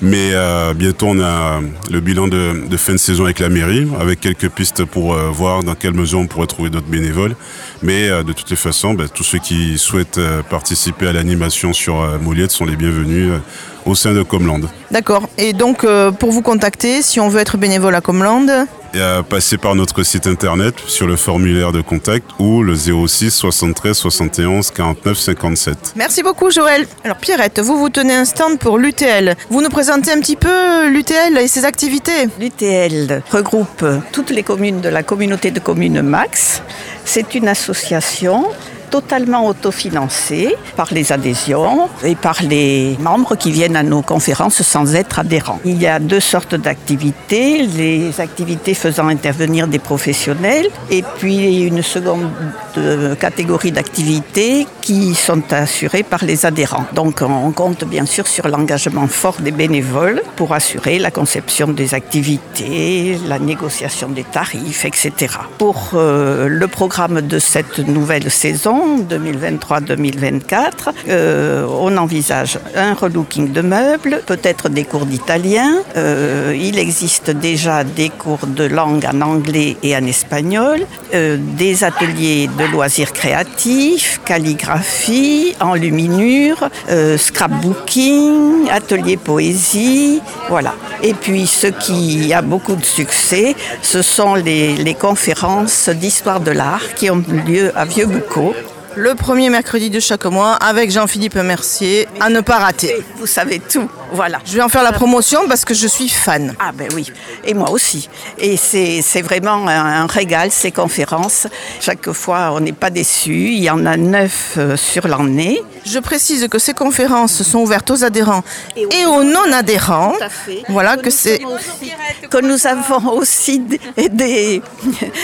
Mais 0.02 0.30
euh, 0.32 0.72
bientôt, 0.72 1.08
on 1.10 1.20
a 1.20 1.60
le 1.90 2.00
bilan 2.00 2.26
de, 2.26 2.66
de 2.66 2.76
fin 2.78 2.92
de 2.92 2.98
saison 2.98 3.24
avec 3.24 3.38
la 3.38 3.50
mairie, 3.50 3.86
avec 4.00 4.18
quelques 4.18 4.48
pistes 4.48 4.86
pour 4.86 5.12
euh, 5.12 5.28
voir 5.30 5.62
dans 5.62 5.74
quelle 5.74 5.92
mesure 5.92 6.20
on 6.20 6.26
pourrait 6.26 6.46
trouver 6.46 6.70
d'autres 6.70 6.86
bénévoles. 6.86 7.36
Mais 7.82 8.08
euh, 8.08 8.22
de 8.22 8.32
toutes 8.32 8.48
les 8.48 8.56
façons, 8.56 8.94
ben, 8.94 9.08
tous 9.12 9.24
ceux 9.24 9.38
qui 9.38 9.76
souhaitent 9.76 10.20
participer 10.48 11.06
à 11.08 11.12
l'animation 11.12 11.74
sur 11.74 11.96
Moliette 12.22 12.50
sont 12.50 12.64
les 12.64 12.76
bienvenus 12.76 13.30
au 13.84 13.94
sein 13.94 14.14
de 14.14 14.22
Comland. 14.22 14.60
D'accord. 14.90 15.28
Et 15.36 15.52
donc, 15.52 15.86
pour 16.18 16.32
vous 16.32 16.42
contacter, 16.42 17.02
si 17.02 17.20
on 17.20 17.28
veut 17.28 17.40
être 17.40 17.58
bénévole 17.58 17.94
à 17.94 18.00
Comland, 18.00 18.46
Et 18.92 19.00
à 19.00 19.22
passer 19.22 19.56
par 19.56 19.74
notre 19.74 20.02
site 20.02 20.26
internet 20.26 20.74
sur 20.86 21.06
le 21.06 21.16
formulaire 21.16 21.70
de 21.70 21.80
contact 21.80 22.28
ou 22.38 22.62
le 22.62 22.74
06 22.74 23.30
73 23.30 23.96
71 23.96 24.70
49 24.72 25.18
57. 25.18 25.92
Merci 25.96 26.22
beaucoup 26.22 26.50
Joël. 26.50 26.86
Alors 27.04 27.16
Pierrette, 27.18 27.60
vous 27.60 27.78
vous 27.78 27.88
tenez 27.88 28.14
un 28.14 28.24
stand 28.24 28.58
pour 28.58 28.78
l'UTL. 28.78 29.36
Vous 29.48 29.62
nous 29.62 29.68
présentez 29.68 30.10
un 30.10 30.20
petit 30.20 30.36
peu 30.36 30.88
l'UTL 30.88 31.38
et 31.38 31.46
ses 31.46 31.64
activités 31.64 32.28
L'UTL 32.40 33.22
regroupe 33.30 33.84
toutes 34.12 34.30
les 34.30 34.42
communes 34.42 34.80
de 34.80 34.88
la 34.88 35.02
communauté 35.02 35.50
de 35.52 35.60
communes 35.60 36.02
Max. 36.02 36.62
C'est 37.04 37.34
une 37.34 37.48
association 37.48 38.46
totalement 38.90 39.46
autofinancée 39.46 40.54
par 40.76 40.88
les 40.92 41.12
adhésions 41.12 41.88
et 42.04 42.14
par 42.14 42.42
les 42.42 42.96
membres 43.00 43.36
qui 43.36 43.52
viennent 43.52 43.76
à 43.76 43.82
nos 43.82 44.02
conférences 44.02 44.62
sans 44.62 44.94
être 44.94 45.18
adhérents. 45.18 45.60
Il 45.64 45.80
y 45.80 45.86
a 45.86 45.98
deux 45.98 46.20
sortes 46.20 46.54
d'activités, 46.54 47.66
les 47.66 48.20
activités 48.20 48.74
faisant 48.74 49.08
intervenir 49.08 49.68
des 49.68 49.78
professionnels 49.78 50.68
et 50.90 51.02
puis 51.18 51.62
une 51.62 51.82
seconde 51.82 52.28
euh, 52.76 53.14
catégorie 53.14 53.72
d'activités 53.72 54.66
qui 54.80 55.14
sont 55.14 55.52
assurées 55.52 56.02
par 56.02 56.24
les 56.24 56.46
adhérents. 56.46 56.86
Donc 56.94 57.22
on 57.22 57.52
compte 57.52 57.84
bien 57.84 58.06
sûr 58.06 58.26
sur 58.26 58.48
l'engagement 58.48 59.06
fort 59.06 59.36
des 59.40 59.52
bénévoles 59.52 60.22
pour 60.36 60.52
assurer 60.52 60.98
la 60.98 61.10
conception 61.10 61.68
des 61.68 61.94
activités, 61.94 63.18
la 63.26 63.38
négociation 63.38 64.08
des 64.08 64.24
tarifs, 64.24 64.84
etc. 64.84 65.12
Pour 65.58 65.90
euh, 65.94 66.48
le 66.48 66.66
programme 66.68 67.20
de 67.20 67.38
cette 67.38 67.78
nouvelle 67.78 68.30
saison 68.30 68.79
2023-2024, 69.08 70.70
euh, 71.08 71.66
on 71.68 71.96
envisage 71.96 72.58
un 72.74 72.94
relooking 72.94 73.52
de 73.52 73.60
meubles, 73.60 74.22
peut-être 74.26 74.68
des 74.68 74.84
cours 74.84 75.06
d'italien. 75.06 75.82
Euh, 75.96 76.56
il 76.58 76.78
existe 76.78 77.30
déjà 77.30 77.84
des 77.84 78.08
cours 78.08 78.46
de 78.46 78.64
langue 78.64 79.06
en 79.06 79.20
anglais 79.20 79.76
et 79.82 79.96
en 79.96 80.04
espagnol, 80.04 80.80
euh, 81.14 81.36
des 81.38 81.84
ateliers 81.84 82.48
de 82.58 82.64
loisirs 82.72 83.12
créatifs, 83.12 84.20
calligraphie, 84.24 85.54
enluminure, 85.60 86.68
scrapbooking, 87.16 88.68
atelier 88.70 89.16
poésie, 89.16 90.20
voilà. 90.48 90.74
Et 91.02 91.14
puis 91.14 91.46
ce 91.46 91.68
qui 91.68 92.32
a 92.32 92.42
beaucoup 92.42 92.76
de 92.76 92.84
succès, 92.84 93.54
ce 93.82 94.02
sont 94.02 94.34
les, 94.34 94.96
conférences 94.98 95.88
d'histoire 95.88 96.40
de 96.40 96.50
l'art 96.50 96.94
qui 96.94 97.10
ont 97.10 97.22
lieu 97.46 97.72
à 97.76 97.84
Vieux-Boucau. 97.84 98.54
Le 98.96 99.14
premier 99.14 99.50
mercredi 99.50 99.88
de 99.88 100.00
chaque 100.00 100.24
mois 100.24 100.54
avec 100.54 100.90
Jean-Philippe 100.90 101.36
Mercier 101.36 102.08
à 102.20 102.28
ne 102.28 102.40
pas 102.40 102.58
rater. 102.58 102.94
Vous 103.16 103.26
savez 103.26 103.60
tout, 103.60 103.88
voilà. 104.12 104.38
Je 104.44 104.54
vais 104.56 104.62
en 104.62 104.68
faire 104.68 104.82
la 104.82 104.92
promotion 104.92 105.40
parce 105.48 105.64
que 105.64 105.74
je 105.74 105.86
suis 105.86 106.08
fan. 106.08 106.54
Ah 106.58 106.72
ben 106.72 106.88
oui, 106.94 107.10
et 107.44 107.54
moi 107.54 107.70
aussi. 107.70 108.08
Et 108.38 108.56
c'est 108.56 109.22
vraiment 109.22 109.66
un, 109.68 110.02
un 110.02 110.06
régal, 110.06 110.50
ces 110.50 110.72
conférences. 110.72 111.46
Chaque 111.80 112.10
fois, 112.12 112.50
on 112.54 112.60
n'est 112.60 112.72
pas 112.72 112.90
déçus. 112.90 113.50
Il 113.52 113.62
y 113.62 113.70
en 113.70 113.84
a 113.86 113.96
neuf 113.96 114.54
euh, 114.58 114.76
sur 114.76 115.06
l'année. 115.08 115.60
Je 115.84 115.98
précise 115.98 116.46
que 116.48 116.58
ces 116.58 116.74
conférences 116.74 117.42
sont 117.42 117.60
ouvertes 117.60 117.90
aux 117.90 118.04
adhérents 118.04 118.42
et 118.76 119.04
aux 119.06 119.24
non-adhérents. 119.24 120.14
Voilà 120.68 120.96
que 120.96 121.10
c'est 121.10 121.40
que 122.30 122.38
nous 122.38 122.66
avons 122.66 123.12
aussi 123.14 123.60
des, 123.60 123.80
des- 124.10 124.62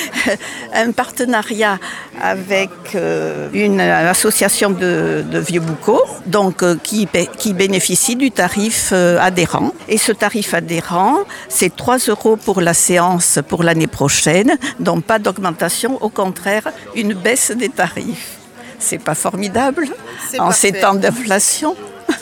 un 0.75 0.93
partenariat 0.93 1.79
avec 2.21 2.71
euh, 2.95 3.49
une 3.53 3.81
association 3.81 4.71
de, 4.71 5.25
de 5.31 5.39
Vieux-Boucau, 5.39 6.01
donc 6.27 6.63
euh, 6.63 6.77
qui, 6.83 7.07
qui 7.39 7.53
bénéficie 7.53 8.17
du 8.17 8.31
tarif 8.31 8.76
euh, 8.93 9.19
adhérent. 9.21 9.73
Et 9.89 9.99
ce 9.99 10.13
tarif 10.13 10.55
adhérent, 10.55 11.19
c'est 11.49 11.75
3 11.75 11.99
euros 12.09 12.37
pour 12.37 12.61
la 12.61 12.75
séance 12.75 13.39
pour 13.49 13.63
l'année 13.63 13.87
prochaine, 13.87 14.57
donc 14.81 15.05
pas 15.05 15.19
d'augmentation, 15.19 16.03
au 16.03 16.09
contraire, 16.09 16.69
une 16.95 17.15
baisse 17.15 17.51
des 17.51 17.69
tarifs. 17.69 18.39
C'est 18.79 18.99
pas 18.99 19.15
formidable 19.15 19.87
en 20.35 20.49
parfait. 20.49 20.73
ces 20.73 20.81
temps 20.81 20.95
d'inflation 20.95 21.75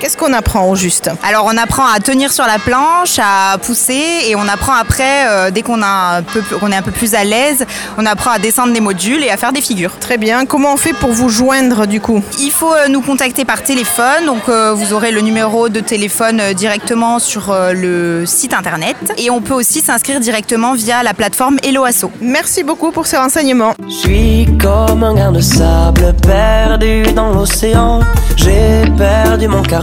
Qu'est-ce 0.00 0.16
qu'on 0.16 0.32
apprend 0.32 0.66
au 0.70 0.76
juste 0.76 1.10
Alors 1.22 1.44
on 1.46 1.56
apprend 1.58 1.84
à 1.86 2.00
tenir 2.00 2.32
sur 2.32 2.46
la 2.46 2.58
planche, 2.58 3.18
à 3.22 3.58
pousser 3.58 4.02
et 4.28 4.34
on 4.34 4.48
apprend 4.48 4.72
après, 4.72 5.28
euh, 5.28 5.50
dès 5.50 5.60
qu'on 5.60 5.82
a 5.82 6.18
un 6.18 6.22
peu- 6.22 6.40
qu'on 6.58 6.72
est 6.72 6.76
un 6.76 6.82
peu 6.82 6.90
plus 6.90 7.14
à 7.14 7.22
l'aise, 7.22 7.66
on 7.98 8.06
apprend 8.06 8.30
à 8.30 8.38
descendre 8.38 8.72
des 8.72 8.80
modules 8.80 9.22
et 9.22 9.28
à 9.30 9.36
faire 9.36 9.52
des 9.52 9.60
figures. 9.60 9.92
Très 10.00 10.16
bien. 10.16 10.46
Comment 10.46 10.72
on 10.72 10.76
fait 10.78 10.94
pour 10.94 11.10
vous 11.12 11.28
joindre 11.28 11.86
du 11.86 12.00
coup 12.00 12.22
Il 12.40 12.50
faut 12.50 12.72
euh, 12.72 12.88
nous 12.88 13.02
contacter 13.02 13.44
par 13.44 13.62
téléphone, 13.62 14.24
donc 14.24 14.48
euh, 14.48 14.72
vous 14.72 14.94
aurez 14.94 15.10
le 15.12 15.20
numéro 15.20 15.68
de 15.68 15.80
téléphone 15.80 16.40
euh, 16.40 16.52
directement 16.54 17.18
sur 17.18 17.50
euh, 17.50 17.72
le 17.74 18.24
site 18.24 18.54
internet 18.54 18.96
et 19.18 19.28
on 19.30 19.42
peut 19.42 19.54
aussi 19.54 19.82
s'inscrire 19.82 20.18
directement 20.20 20.72
via 20.72 21.02
la 21.02 21.12
plateforme 21.12 21.58
Eloasso. 21.62 22.10
Merci 22.22 22.62
beaucoup 22.62 22.90
pour 22.90 23.06
ces 23.06 23.18
renseignements. 23.18 23.74
Je 23.86 23.92
suis 23.94 24.46
comme 24.58 25.04
un 25.04 25.14
grain 25.14 25.32
de 25.32 25.40
sable 25.40 26.14
perdu 26.26 27.02
dans 27.14 27.34
l'océan. 27.34 28.00
J'ai 28.36 28.90
perdu 28.96 29.48
mon 29.48 29.62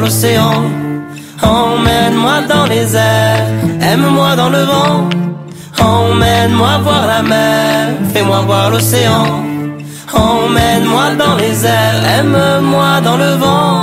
L'océan. 0.00 0.52
Emmène-moi 1.42 2.42
dans 2.48 2.66
les 2.66 2.96
airs, 2.96 3.46
aime-moi 3.80 4.36
dans 4.36 4.50
le 4.50 4.62
vent. 4.62 5.08
Emmène-moi 5.78 6.78
voir 6.82 7.06
la 7.06 7.22
mer, 7.22 7.88
fais-moi 8.12 8.40
voir 8.40 8.70
l'océan. 8.70 9.26
Emmène-moi 10.12 11.14
dans 11.18 11.36
les 11.36 11.64
airs, 11.64 12.02
aime-moi 12.18 13.00
dans 13.02 13.16
le 13.16 13.32
vent. 13.36 13.82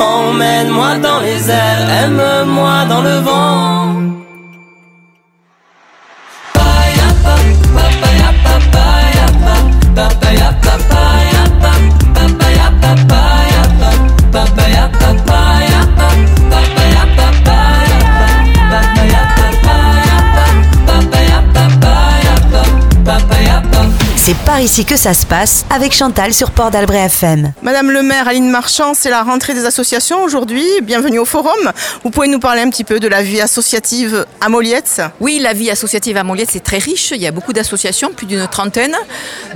Emmène-moi 0.00 0.98
dans 0.98 1.20
les 1.20 1.50
airs, 1.50 1.90
aime-moi 2.02 2.84
dans 2.88 3.02
le 3.02 3.16
vent. 3.18 3.77
C'est 24.28 24.36
par 24.44 24.60
ici 24.60 24.84
que 24.84 24.98
ça 24.98 25.14
se 25.14 25.24
passe 25.24 25.64
avec 25.70 25.94
Chantal 25.94 26.34
sur 26.34 26.50
Port 26.50 26.70
d'Albret 26.70 27.06
FM. 27.06 27.54
Madame 27.62 27.90
le 27.90 28.02
maire 28.02 28.28
Aline 28.28 28.50
Marchand, 28.50 28.92
c'est 28.92 29.08
la 29.08 29.22
rentrée 29.22 29.54
des 29.54 29.64
associations 29.64 30.22
aujourd'hui. 30.22 30.66
Bienvenue 30.82 31.18
au 31.18 31.24
forum. 31.24 31.72
Vous 32.04 32.10
pouvez 32.10 32.28
nous 32.28 32.38
parler 32.38 32.60
un 32.60 32.68
petit 32.68 32.84
peu 32.84 33.00
de 33.00 33.08
la 33.08 33.22
vie 33.22 33.40
associative 33.40 34.26
à 34.42 34.50
Moliette? 34.50 35.00
Oui, 35.20 35.38
la 35.42 35.54
vie 35.54 35.70
associative 35.70 36.18
à 36.18 36.24
Moliette, 36.24 36.50
c'est 36.52 36.62
très 36.62 36.76
riche. 36.76 37.12
Il 37.12 37.22
y 37.22 37.26
a 37.26 37.30
beaucoup 37.30 37.54
d'associations, 37.54 38.12
plus 38.12 38.26
d'une 38.26 38.46
trentaine, 38.48 38.94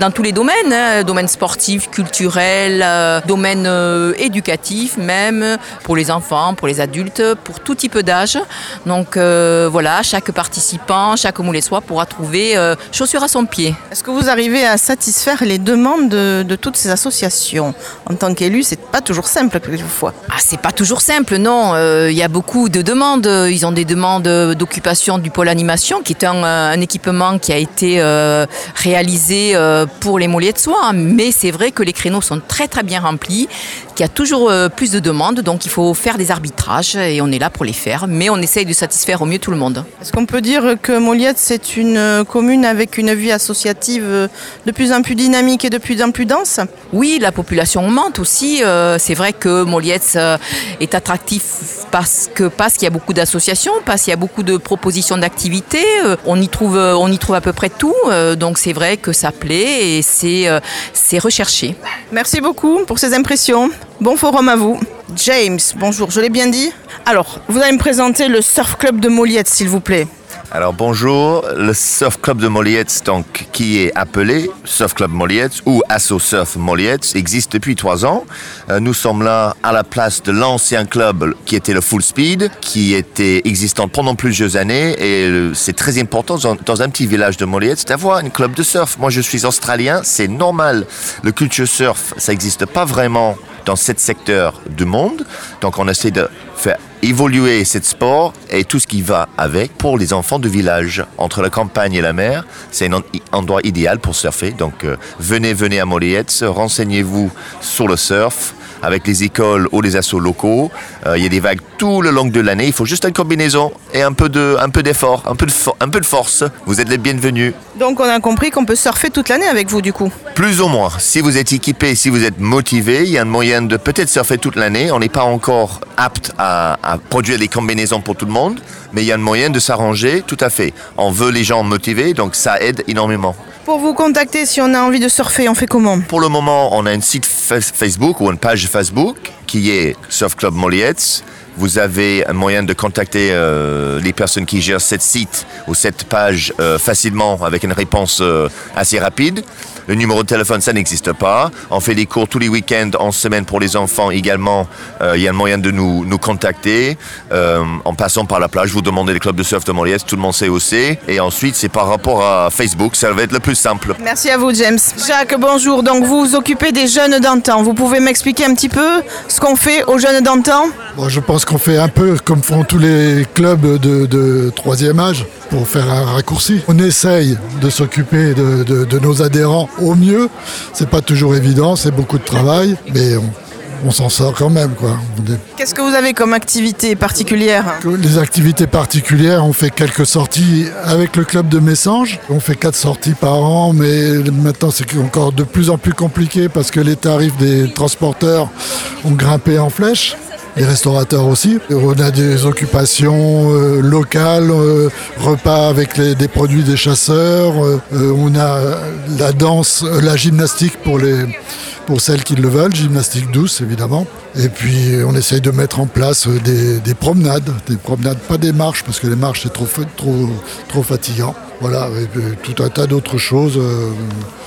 dans 0.01 0.11
tous 0.11 0.23
les 0.23 0.33
domaines. 0.33 0.73
hein. 0.73 1.03
Domaine 1.03 1.29
sportif, 1.29 1.91
culturel, 1.91 2.83
euh, 2.83 3.21
domaine 3.27 3.67
euh, 3.67 4.15
éducatif 4.17 4.97
même, 4.97 5.59
pour 5.83 5.97
les 5.97 6.11
enfants, 6.11 6.55
pour 6.55 6.67
les 6.67 6.81
adultes, 6.81 7.23
pour 7.45 7.61
tout 7.61 7.75
type 7.75 7.99
d'âge. 7.99 8.39
Donc 8.87 9.19
euh, 9.19 9.69
voilà, 9.71 10.03
chaque 10.03 10.33
participant, 10.33 11.15
chaque 11.17 11.41
moulet-soi 11.41 11.83
pourra 11.83 12.07
trouver 12.07 12.57
euh, 12.57 12.75
chaussure 12.91 13.23
à 13.23 13.29
son 13.29 13.45
pied. 13.45 13.75
Est-ce 13.91 14.03
que 14.03 14.11
vous 14.11 14.31
arrivez 14.31 14.62
à 14.65 14.79
satisfaire 14.79 15.45
les 15.45 15.59
demandes 15.59 16.09
de, 16.09 16.45
de 16.47 16.57
toutes 16.57 16.77
ces 16.77 16.91
associations 16.91 17.75
En 18.11 18.15
tant 18.15 18.35
qu'élu, 18.35 18.63
c'est 18.63 18.81
pas 18.81 19.01
toujours 19.01 19.27
simple 19.27 19.61
quelquefois. 19.61 20.15
Ah, 20.31 20.37
c'est 20.39 20.61
pas 20.61 20.73
toujours 20.73 21.01
simple, 21.01 21.37
non. 21.37 21.75
Euh, 21.75 22.11
Il 22.11 22.17
y 22.17 22.23
a 22.23 22.29
beaucoup 22.29 22.69
de 22.69 22.83
demandes. 22.83 23.27
Ils 23.27 23.65
ont 23.67 23.73
des 23.73 23.85
demandes 23.85 24.29
d'occupation 24.55 25.19
du 25.19 25.31
pôle 25.31 25.49
animation, 25.49 26.03
qui 26.03 26.13
est 26.13 26.25
un, 26.25 26.37
euh, 26.45 26.73
un 26.73 26.81
équipement 26.81 27.39
qui 27.39 27.53
a 27.53 27.57
été 27.57 28.01
euh, 28.01 28.47
réalisé 28.75 29.53
euh, 29.55 29.87
pour 30.01 30.19
les 30.19 30.29
mollets 30.29 30.53
de 30.53 30.59
soie. 30.59 30.93
Mais 30.95 31.33
c'est 31.33 31.51
vrai 31.51 31.71
que 31.71 31.83
les 31.83 31.93
créneaux 31.93 32.21
sont 32.21 32.41
très 32.47 32.69
très 32.69 32.83
bien 32.83 33.01
remplis, 33.01 33.49
qu'il 33.95 34.05
y 34.05 34.09
a 34.09 34.09
toujours 34.09 34.51
plus 34.77 34.91
de 34.91 35.01
demandes, 35.01 35.41
donc 35.41 35.67
il 35.67 35.71
faut 35.71 35.93
faire 35.95 36.17
des 36.17 36.31
arbitrages 36.31 36.97
et 36.97 37.21
on 37.21 37.31
est 37.31 37.39
là 37.39 37.51
pour 37.51 37.65
les 37.65 37.73
faire. 37.73 38.07
Mais 38.09 38.31
on 38.31 38.39
essaye 38.39 38.65
de 38.65 38.73
satisfaire 38.73 39.21
au 39.23 39.27
mieux 39.27 39.39
tout 39.39 39.51
le 39.51 39.57
monde. 39.57 39.85
Est-ce 40.01 40.13
qu'on 40.13 40.27
peut 40.27 40.41
dire 40.41 40.77
que 40.81 40.97
Moliette, 40.99 41.39
c'est 41.39 41.77
une 41.77 42.25
commune 42.29 42.65
avec 42.65 42.97
une 42.99 43.13
vie 43.15 43.33
associative 43.33 44.29
de 44.67 44.73
plus 44.73 44.93
en 44.93 45.03
plus 45.03 45.15
dynamique 45.15 45.65
et 45.65 45.71
de 45.71 45.79
plus 45.79 46.03
en 46.03 46.11
plus 46.11 46.27
dense 46.27 46.61
Oui, 46.93 47.19
la 47.21 47.33
population 47.33 47.87
augmente 47.87 48.19
aussi. 48.19 48.63
Euh, 48.63 48.97
c'est 48.99 49.15
vrai 49.15 49.33
que 49.33 49.63
Molietz 49.63 50.15
euh, 50.17 50.39
est 50.81 50.95
attractif 50.95 51.43
parce 51.91 52.29
que 52.35 52.45
parce 52.45 52.75
qu'il 52.75 52.85
y 52.85 52.87
a 52.87 52.91
beaucoup 52.91 53.13
d'associations, 53.13 53.73
parce 53.85 54.03
qu'il 54.03 54.11
y 54.11 54.15
a 54.15 54.17
beaucoup 54.17 54.43
de 54.43 54.57
propositions 54.57 55.17
d'activités. 55.17 55.85
Euh, 56.05 56.17
on 56.27 56.41
y 56.41 56.49
trouve 56.49 56.77
on 56.77 57.09
y 57.09 57.19
trouve 57.19 57.35
à 57.35 57.41
peu 57.41 57.53
près 57.53 57.71
tout. 57.71 57.95
Donc 58.39 58.59
c'est 58.59 58.73
vrai 58.73 58.97
que 58.97 59.13
ça 59.13 59.33
plaît 59.33 59.97
et 59.97 60.03
c'est 60.03 60.49
c'est 60.93 61.19
recherché. 61.19 61.77
Merci 62.13 62.41
beaucoup 62.41 62.81
pour 62.87 62.99
ces 62.99 63.15
impressions. 63.15 63.71
Bon 64.01 64.17
forum 64.17 64.49
à 64.49 64.57
vous. 64.57 64.79
James, 65.17 65.59
bonjour, 65.77 66.11
je 66.11 66.21
l'ai 66.21 66.31
bien 66.31 66.47
dit 66.47 66.73
Alors, 67.05 67.41
vous 67.49 67.61
allez 67.61 67.73
me 67.73 67.79
présenter 67.79 68.29
le 68.29 68.41
Surf 68.41 68.77
Club 68.77 68.99
de 68.99 69.09
Moliette, 69.09 69.49
s'il 69.49 69.69
vous 69.69 69.81
plaît. 69.81 70.07
Alors 70.55 70.75
bonjour, 70.75 71.47
le 71.57 71.73
Surf 71.73 72.21
Club 72.21 72.37
de 72.37 72.47
Moliette, 72.47 73.05
donc, 73.07 73.47
qui 73.53 73.79
est 73.79 73.91
appelé 73.97 74.51
Surf 74.65 74.93
Club 74.93 75.11
Moliette 75.11 75.63
ou 75.65 75.83
Asso 75.89 76.19
Surf 76.19 76.57
Moliette, 76.57 77.17
existe 77.17 77.55
depuis 77.55 77.75
trois 77.75 78.05
ans. 78.05 78.27
Euh, 78.69 78.79
nous 78.79 78.93
sommes 78.93 79.23
là 79.23 79.57
à 79.63 79.73
la 79.73 79.83
place 79.83 80.23
de 80.23 80.31
l'ancien 80.31 80.85
club 80.85 81.35
qui 81.47 81.57
était 81.57 81.73
le 81.73 81.81
Full 81.81 82.03
Speed, 82.03 82.51
qui 82.61 82.93
était 82.93 83.41
existant 83.47 83.89
pendant 83.89 84.15
plusieurs 84.15 84.59
années 84.59 84.95
et 84.99 85.27
euh, 85.27 85.55
c'est 85.55 85.75
très 85.75 85.99
important 85.99 86.37
dans, 86.37 86.83
un 86.83 86.89
petit 86.91 87.07
village 87.07 87.39
de 87.39 87.47
Moliette 87.47 87.89
d'avoir 87.89 88.19
un 88.19 88.29
club 88.29 88.53
de 88.53 88.63
surf. 88.63 88.99
Moi 88.99 89.09
je 89.09 89.23
suis 89.23 89.47
australien, 89.47 90.03
c'est 90.05 90.29
normal. 90.29 90.85
Le 91.23 91.33
culture 91.33 91.67
surf, 91.67 92.13
ça 92.19 92.31
n'existe 92.31 92.67
pas 92.67 92.85
vraiment 92.85 93.39
dans 93.65 93.77
ce 93.77 93.95
secteur 93.97 94.61
du 94.69 94.85
monde. 94.85 95.25
Donc 95.63 95.79
on 95.79 95.89
essaie 95.89 96.11
de 96.11 96.29
faire 96.55 96.77
évoluer 97.03 97.65
ce 97.65 97.81
sport 97.83 98.33
et 98.51 98.65
tout 98.65 98.79
ce 98.79 98.87
qui 98.87 99.03
va 99.03 99.29
avec 99.37 99.73
pour 99.77 99.99
les 99.99 100.13
enfants 100.13 100.39
du 100.39 100.49
village. 100.49 101.05
Entre 101.19 101.43
la 101.43 101.51
campagne 101.51 101.95
et 101.95 102.01
la 102.01 102.13
mer, 102.13 102.45
c'est 102.71 102.87
un 102.89 102.93
en- 102.95 103.03
endroit 103.33 103.61
idéal 103.65 103.99
pour 103.99 104.15
surfer. 104.15 104.53
Donc 104.53 104.85
euh, 104.85 104.97
venez, 105.19 105.53
venez 105.53 105.81
à 105.81 105.85
Moliette, 105.85 106.45
renseignez-vous 106.47 107.31
sur 107.61 107.89
le 107.89 107.97
surf 107.97 108.55
avec 108.83 109.07
les 109.07 109.23
écoles 109.23 109.69
ou 109.73 109.81
les 109.81 109.97
assos 109.97 110.21
locaux. 110.21 110.71
Euh, 111.07 111.17
Il 111.17 111.23
y 111.23 111.27
a 111.27 111.29
des 111.29 111.41
vagues 111.41 111.61
tout 111.79 112.03
le 112.03 112.11
long 112.11 112.25
de 112.27 112.41
l'année. 112.41 112.67
Il 112.67 112.73
faut 112.73 112.85
juste 112.87 113.05
une 113.05 113.13
combinaison 113.13 113.73
et 113.95 114.03
un 114.03 114.13
peu 114.13 114.29
de, 114.29 114.57
un 114.61 114.69
peu 114.69 114.83
d'effort, 114.83 115.23
un 115.27 115.35
peu 115.37 115.47
de, 115.47 115.53
un 115.81 115.89
peu 115.89 116.01
de 116.01 116.07
force. 116.07 116.45
Vous 116.67 116.81
êtes 116.81 116.89
les 116.89 116.99
bienvenus. 116.99 117.55
Donc 117.79 118.01
on 118.01 118.05
a 118.05 118.21
compris 118.21 118.51
qu'on 118.51 118.65
peut 118.65 118.77
surfer 118.77 119.11
toute 119.11 119.29
l'année 119.29 119.47
avec 119.47 119.69
vous 119.69 119.83
du 119.83 119.93
coup. 119.93 120.13
Plus 120.35 120.61
ou 120.61 120.69
moins. 120.69 120.91
Si 120.99 121.21
vous 121.21 121.37
êtes 121.39 121.53
équipé, 121.53 121.95
si 121.95 122.09
vous 122.11 122.25
êtes 122.25 122.39
motivé, 122.41 123.03
il 123.05 123.11
y 123.11 123.19
a 123.19 123.23
un 123.23 123.25
moyen 123.27 123.63
de 123.63 123.77
peut-être 123.77 124.09
surfer 124.09 124.39
toute 124.39 124.57
l'année. 124.57 124.91
On 124.93 124.99
n'est 124.99 125.09
pas 125.09 125.25
encore 125.25 125.81
apte 125.97 126.33
à, 126.39 126.79
à 126.83 126.99
produire 126.99 127.39
des 127.39 127.49
combinaisons 127.49 128.01
pour 128.01 128.17
tout 128.17 128.27
le 128.27 128.33
monde, 128.33 128.61
mais 128.93 129.03
il 129.03 129.07
y 129.07 129.13
a 129.13 129.15
un 129.15 129.19
moyen 129.19 129.51
de 129.51 129.59
s'arranger, 129.59 130.23
tout 130.27 130.39
à 130.41 130.51
fait. 130.51 130.73
On 130.97 131.11
veut 131.11 131.31
les 131.31 131.45
gens 131.45 131.63
motivés, 131.63 132.15
donc 132.15 132.35
ça 132.35 132.61
aide 132.61 132.83
énormément. 132.89 133.35
Pour 133.65 133.79
vous 133.79 133.95
contacter, 133.95 134.45
si 134.45 134.61
on 134.61 134.75
a 134.75 134.81
envie 134.81 134.99
de 134.99 135.09
surfer, 135.09 135.49
on 135.49 135.55
fait 135.55 135.67
comment? 135.69 136.01
Pour 136.01 136.21
le 136.21 136.29
moment, 136.29 136.77
on 136.77 136.85
a 136.85 136.91
un 136.91 137.01
site 137.01 137.25
fa- 137.27 137.61
Facebook 137.61 138.21
ou 138.21 138.29
une 138.31 138.39
page 138.39 138.67
Facebook 138.67 139.17
qui 139.47 139.71
est 139.71 139.97
Surf 140.09 140.35
Club 140.35 140.55
Moliette. 140.55 141.23
Vous 141.57 141.79
avez 141.79 142.27
un 142.27 142.33
moyen 142.33 142.63
de 142.63 142.73
contacter 142.73 143.29
euh, 143.31 144.01
les 144.01 144.13
personnes 144.13 144.47
qui 144.47 144.61
gèrent 144.63 144.81
cette 144.81 145.03
site 145.03 145.47
ou 145.69 145.75
cette 145.75 146.05
page 146.05 146.53
euh, 146.61 146.79
facilement 146.79 147.39
avec 147.45 147.63
une 147.63 147.73
réponse 147.73 148.21
euh, 148.21 148.49
assez 148.75 148.99
rapide. 148.99 149.45
Le 149.89 149.97
numéro 149.97 150.23
de 150.23 150.29
téléphone, 150.29 150.61
ça 150.61 150.73
n'existe 150.73 151.13
pas. 151.13 151.51
On 151.69 151.81
fait 151.81 151.97
des 151.97 152.07
cours 152.07 152.29
tous 152.29 152.39
les 152.39 152.49
week-ends, 152.49 152.91
en 153.01 153.11
semaine 153.11 153.45
pour 153.45 153.59
les 153.59 153.77
enfants 153.77 154.13
également. 154.13 154.69
Euh, 155.01 155.15
Il 155.17 155.23
y 155.23 155.27
a 155.27 155.31
un 155.31 155.35
moyen 155.35 155.59
de 155.59 155.73
nous, 155.73 156.05
nous 156.05 156.19
contacter 156.19 156.97
euh, 157.33 157.65
en 157.85 157.93
passant 157.93 158.25
par 158.25 158.39
la 158.39 158.49
plage. 158.49 158.71
Vous 158.71 158.81
demandez 158.81 159.13
le 159.13 159.19
club 159.19 159.35
de 159.35 159.43
surf 159.43 159.65
de 159.65 159.73
Moliette, 159.73 160.07
tout 160.07 160.15
le 160.15 160.23
monde 160.23 160.35
sait 160.35 160.49
où 160.49 160.61
c'est. 160.61 161.01
Et 161.09 161.19
ensuite, 161.19 161.57
c'est 161.57 161.69
par 161.69 161.89
rapport 161.89 162.25
à 162.25 162.49
Facebook, 162.51 162.95
ça 162.95 163.11
va 163.13 163.23
être 163.23 163.33
le 163.33 163.41
plus 163.41 163.57
simple. 163.57 163.95
Merci 164.01 164.31
à 164.31 164.39
vous 164.39 164.55
James. 164.55 164.79
Jacques, 165.05 165.35
bonjour. 165.39 165.83
Donc 165.83 166.05
vous 166.05 166.27
vous 166.27 166.35
occupez 166.37 166.71
des 166.71 166.87
jeunes 166.87 167.19
d'antan. 167.19 167.63
Vous 167.65 167.75
pouvez 167.75 167.99
m'expliquer 167.99 168.45
un 168.45 168.55
petit 168.55 168.69
peu 168.69 169.03
ce 169.27 169.41
qu'on 169.41 169.57
fait 169.57 169.83
aux 169.85 169.99
jeunes 169.99 170.23
d'antan? 170.23 170.67
Bon, 170.97 171.09
je 171.09 171.19
pense 171.19 171.42
qu'on 171.47 171.59
fait 171.59 171.79
un 171.79 171.89
peu 171.89 172.17
comme 172.25 172.43
font 172.43 172.65
tous 172.65 172.79
les 172.79 173.27
clubs 173.35 173.79
de, 173.79 174.07
de 174.07 174.51
troisième 174.55 174.99
âge, 175.01 175.25
pour 175.51 175.67
faire 175.69 175.91
un 175.91 176.05
raccourci. 176.15 176.61
On 176.69 176.79
essaye 176.79 177.37
de 177.61 177.71
s'occuper 177.71 178.35
de, 178.35 178.63
de- 178.65 178.85
de 178.85 178.99
nos 178.99 179.23
adhérents 179.23 179.69
au 179.81 179.95
mieux. 179.95 180.29
C'est 180.73 180.89
pas 180.89 181.01
toujours 181.01 181.35
évident, 181.37 181.77
c'est 181.77 181.91
beaucoup 181.95 182.19
de 182.19 182.25
travail, 182.25 182.77
mais 182.95 183.17
on, 183.17 183.31
on 183.85 183.91
s'en 183.91 184.09
sort 184.09 184.33
quand 184.35 184.49
même. 184.49 184.71
Quoi. 184.71 184.97
Qu'est-ce 185.57 185.75
que 185.75 185.83
vous 185.83 185.95
avez 185.95 186.13
comme 186.15 186.33
activité 186.33 186.95
particulière? 186.97 187.65
Les 187.85 188.17
activités 188.19 188.67
particulières, 188.67 189.45
on 189.45 189.53
fait 189.53 189.71
quelques 189.71 190.07
sorties 190.07 190.67
avec 190.85 191.17
le 191.17 191.25
club 191.25 191.49
de 191.49 191.59
Messanges. 191.59 192.19
On 192.31 192.41
fait 192.41 192.55
quatre 192.57 192.77
sorties 192.77 193.15
par 193.15 193.35
an, 193.43 193.73
mais 193.75 194.11
maintenant 194.33 194.71
c'est 194.71 194.87
encore 194.99 195.33
de 195.33 195.43
plus 195.43 195.69
en 195.69 195.79
plus 195.79 195.93
compliqué 195.95 196.49
parce 196.49 196.71
que 196.71 196.81
les 196.81 196.97
tarifs 196.97 197.37
des 197.39 197.73
transporteurs 197.73 198.49
ont 199.05 199.11
grimpé 199.13 199.59
en 199.59 199.69
flèche. 199.69 200.17
Les 200.57 200.65
restaurateurs 200.67 201.27
aussi. 201.27 201.59
On 201.71 201.99
a 201.99 202.11
des 202.11 202.45
occupations 202.45 203.55
euh, 203.55 203.81
locales, 203.81 204.51
euh, 204.51 204.91
repas 205.19 205.69
avec 205.69 205.99
des 205.99 206.29
produits 206.29 206.63
des 206.63 206.77
chasseurs. 206.77 207.55
euh, 207.65 207.81
on 207.93 208.35
a 208.35 208.61
la 209.19 209.33
danse, 209.33 209.83
la 210.03 210.17
gymnastique 210.17 210.77
pour 210.83 210.99
les 210.99 211.27
pour 211.87 212.01
celles 212.01 212.23
qui 212.23 212.37
le 212.37 212.49
veulent, 212.49 212.75
gymnastique 212.75 213.31
douce 213.33 213.61
évidemment. 213.61 214.07
Et 214.37 214.49
puis 214.49 214.95
on 215.07 215.17
essaye 215.17 215.41
de 215.41 215.51
mettre 215.51 215.81
en 215.81 215.87
place 215.87 216.29
des, 216.29 216.79
des 216.81 216.95
promenades, 216.95 217.51
des 217.67 217.77
promenades, 217.77 218.19
pas 218.19 218.39
des 218.39 218.53
marches 218.53 218.85
parce 218.85 219.01
que 219.01 219.07
les 219.09 219.17
marches 219.17 219.45
c'est 219.45 219.53
trop, 219.53 219.67
trop, 219.97 220.29
trop 220.69 220.83
fatigant. 220.83 221.35
Voilà, 221.63 221.87
et 222.03 222.07
puis 222.07 222.55
tout 222.55 222.63
un 222.63 222.69
tas 222.69 222.87
d'autres 222.87 223.19
choses. 223.19 223.57
euh, 223.57 223.91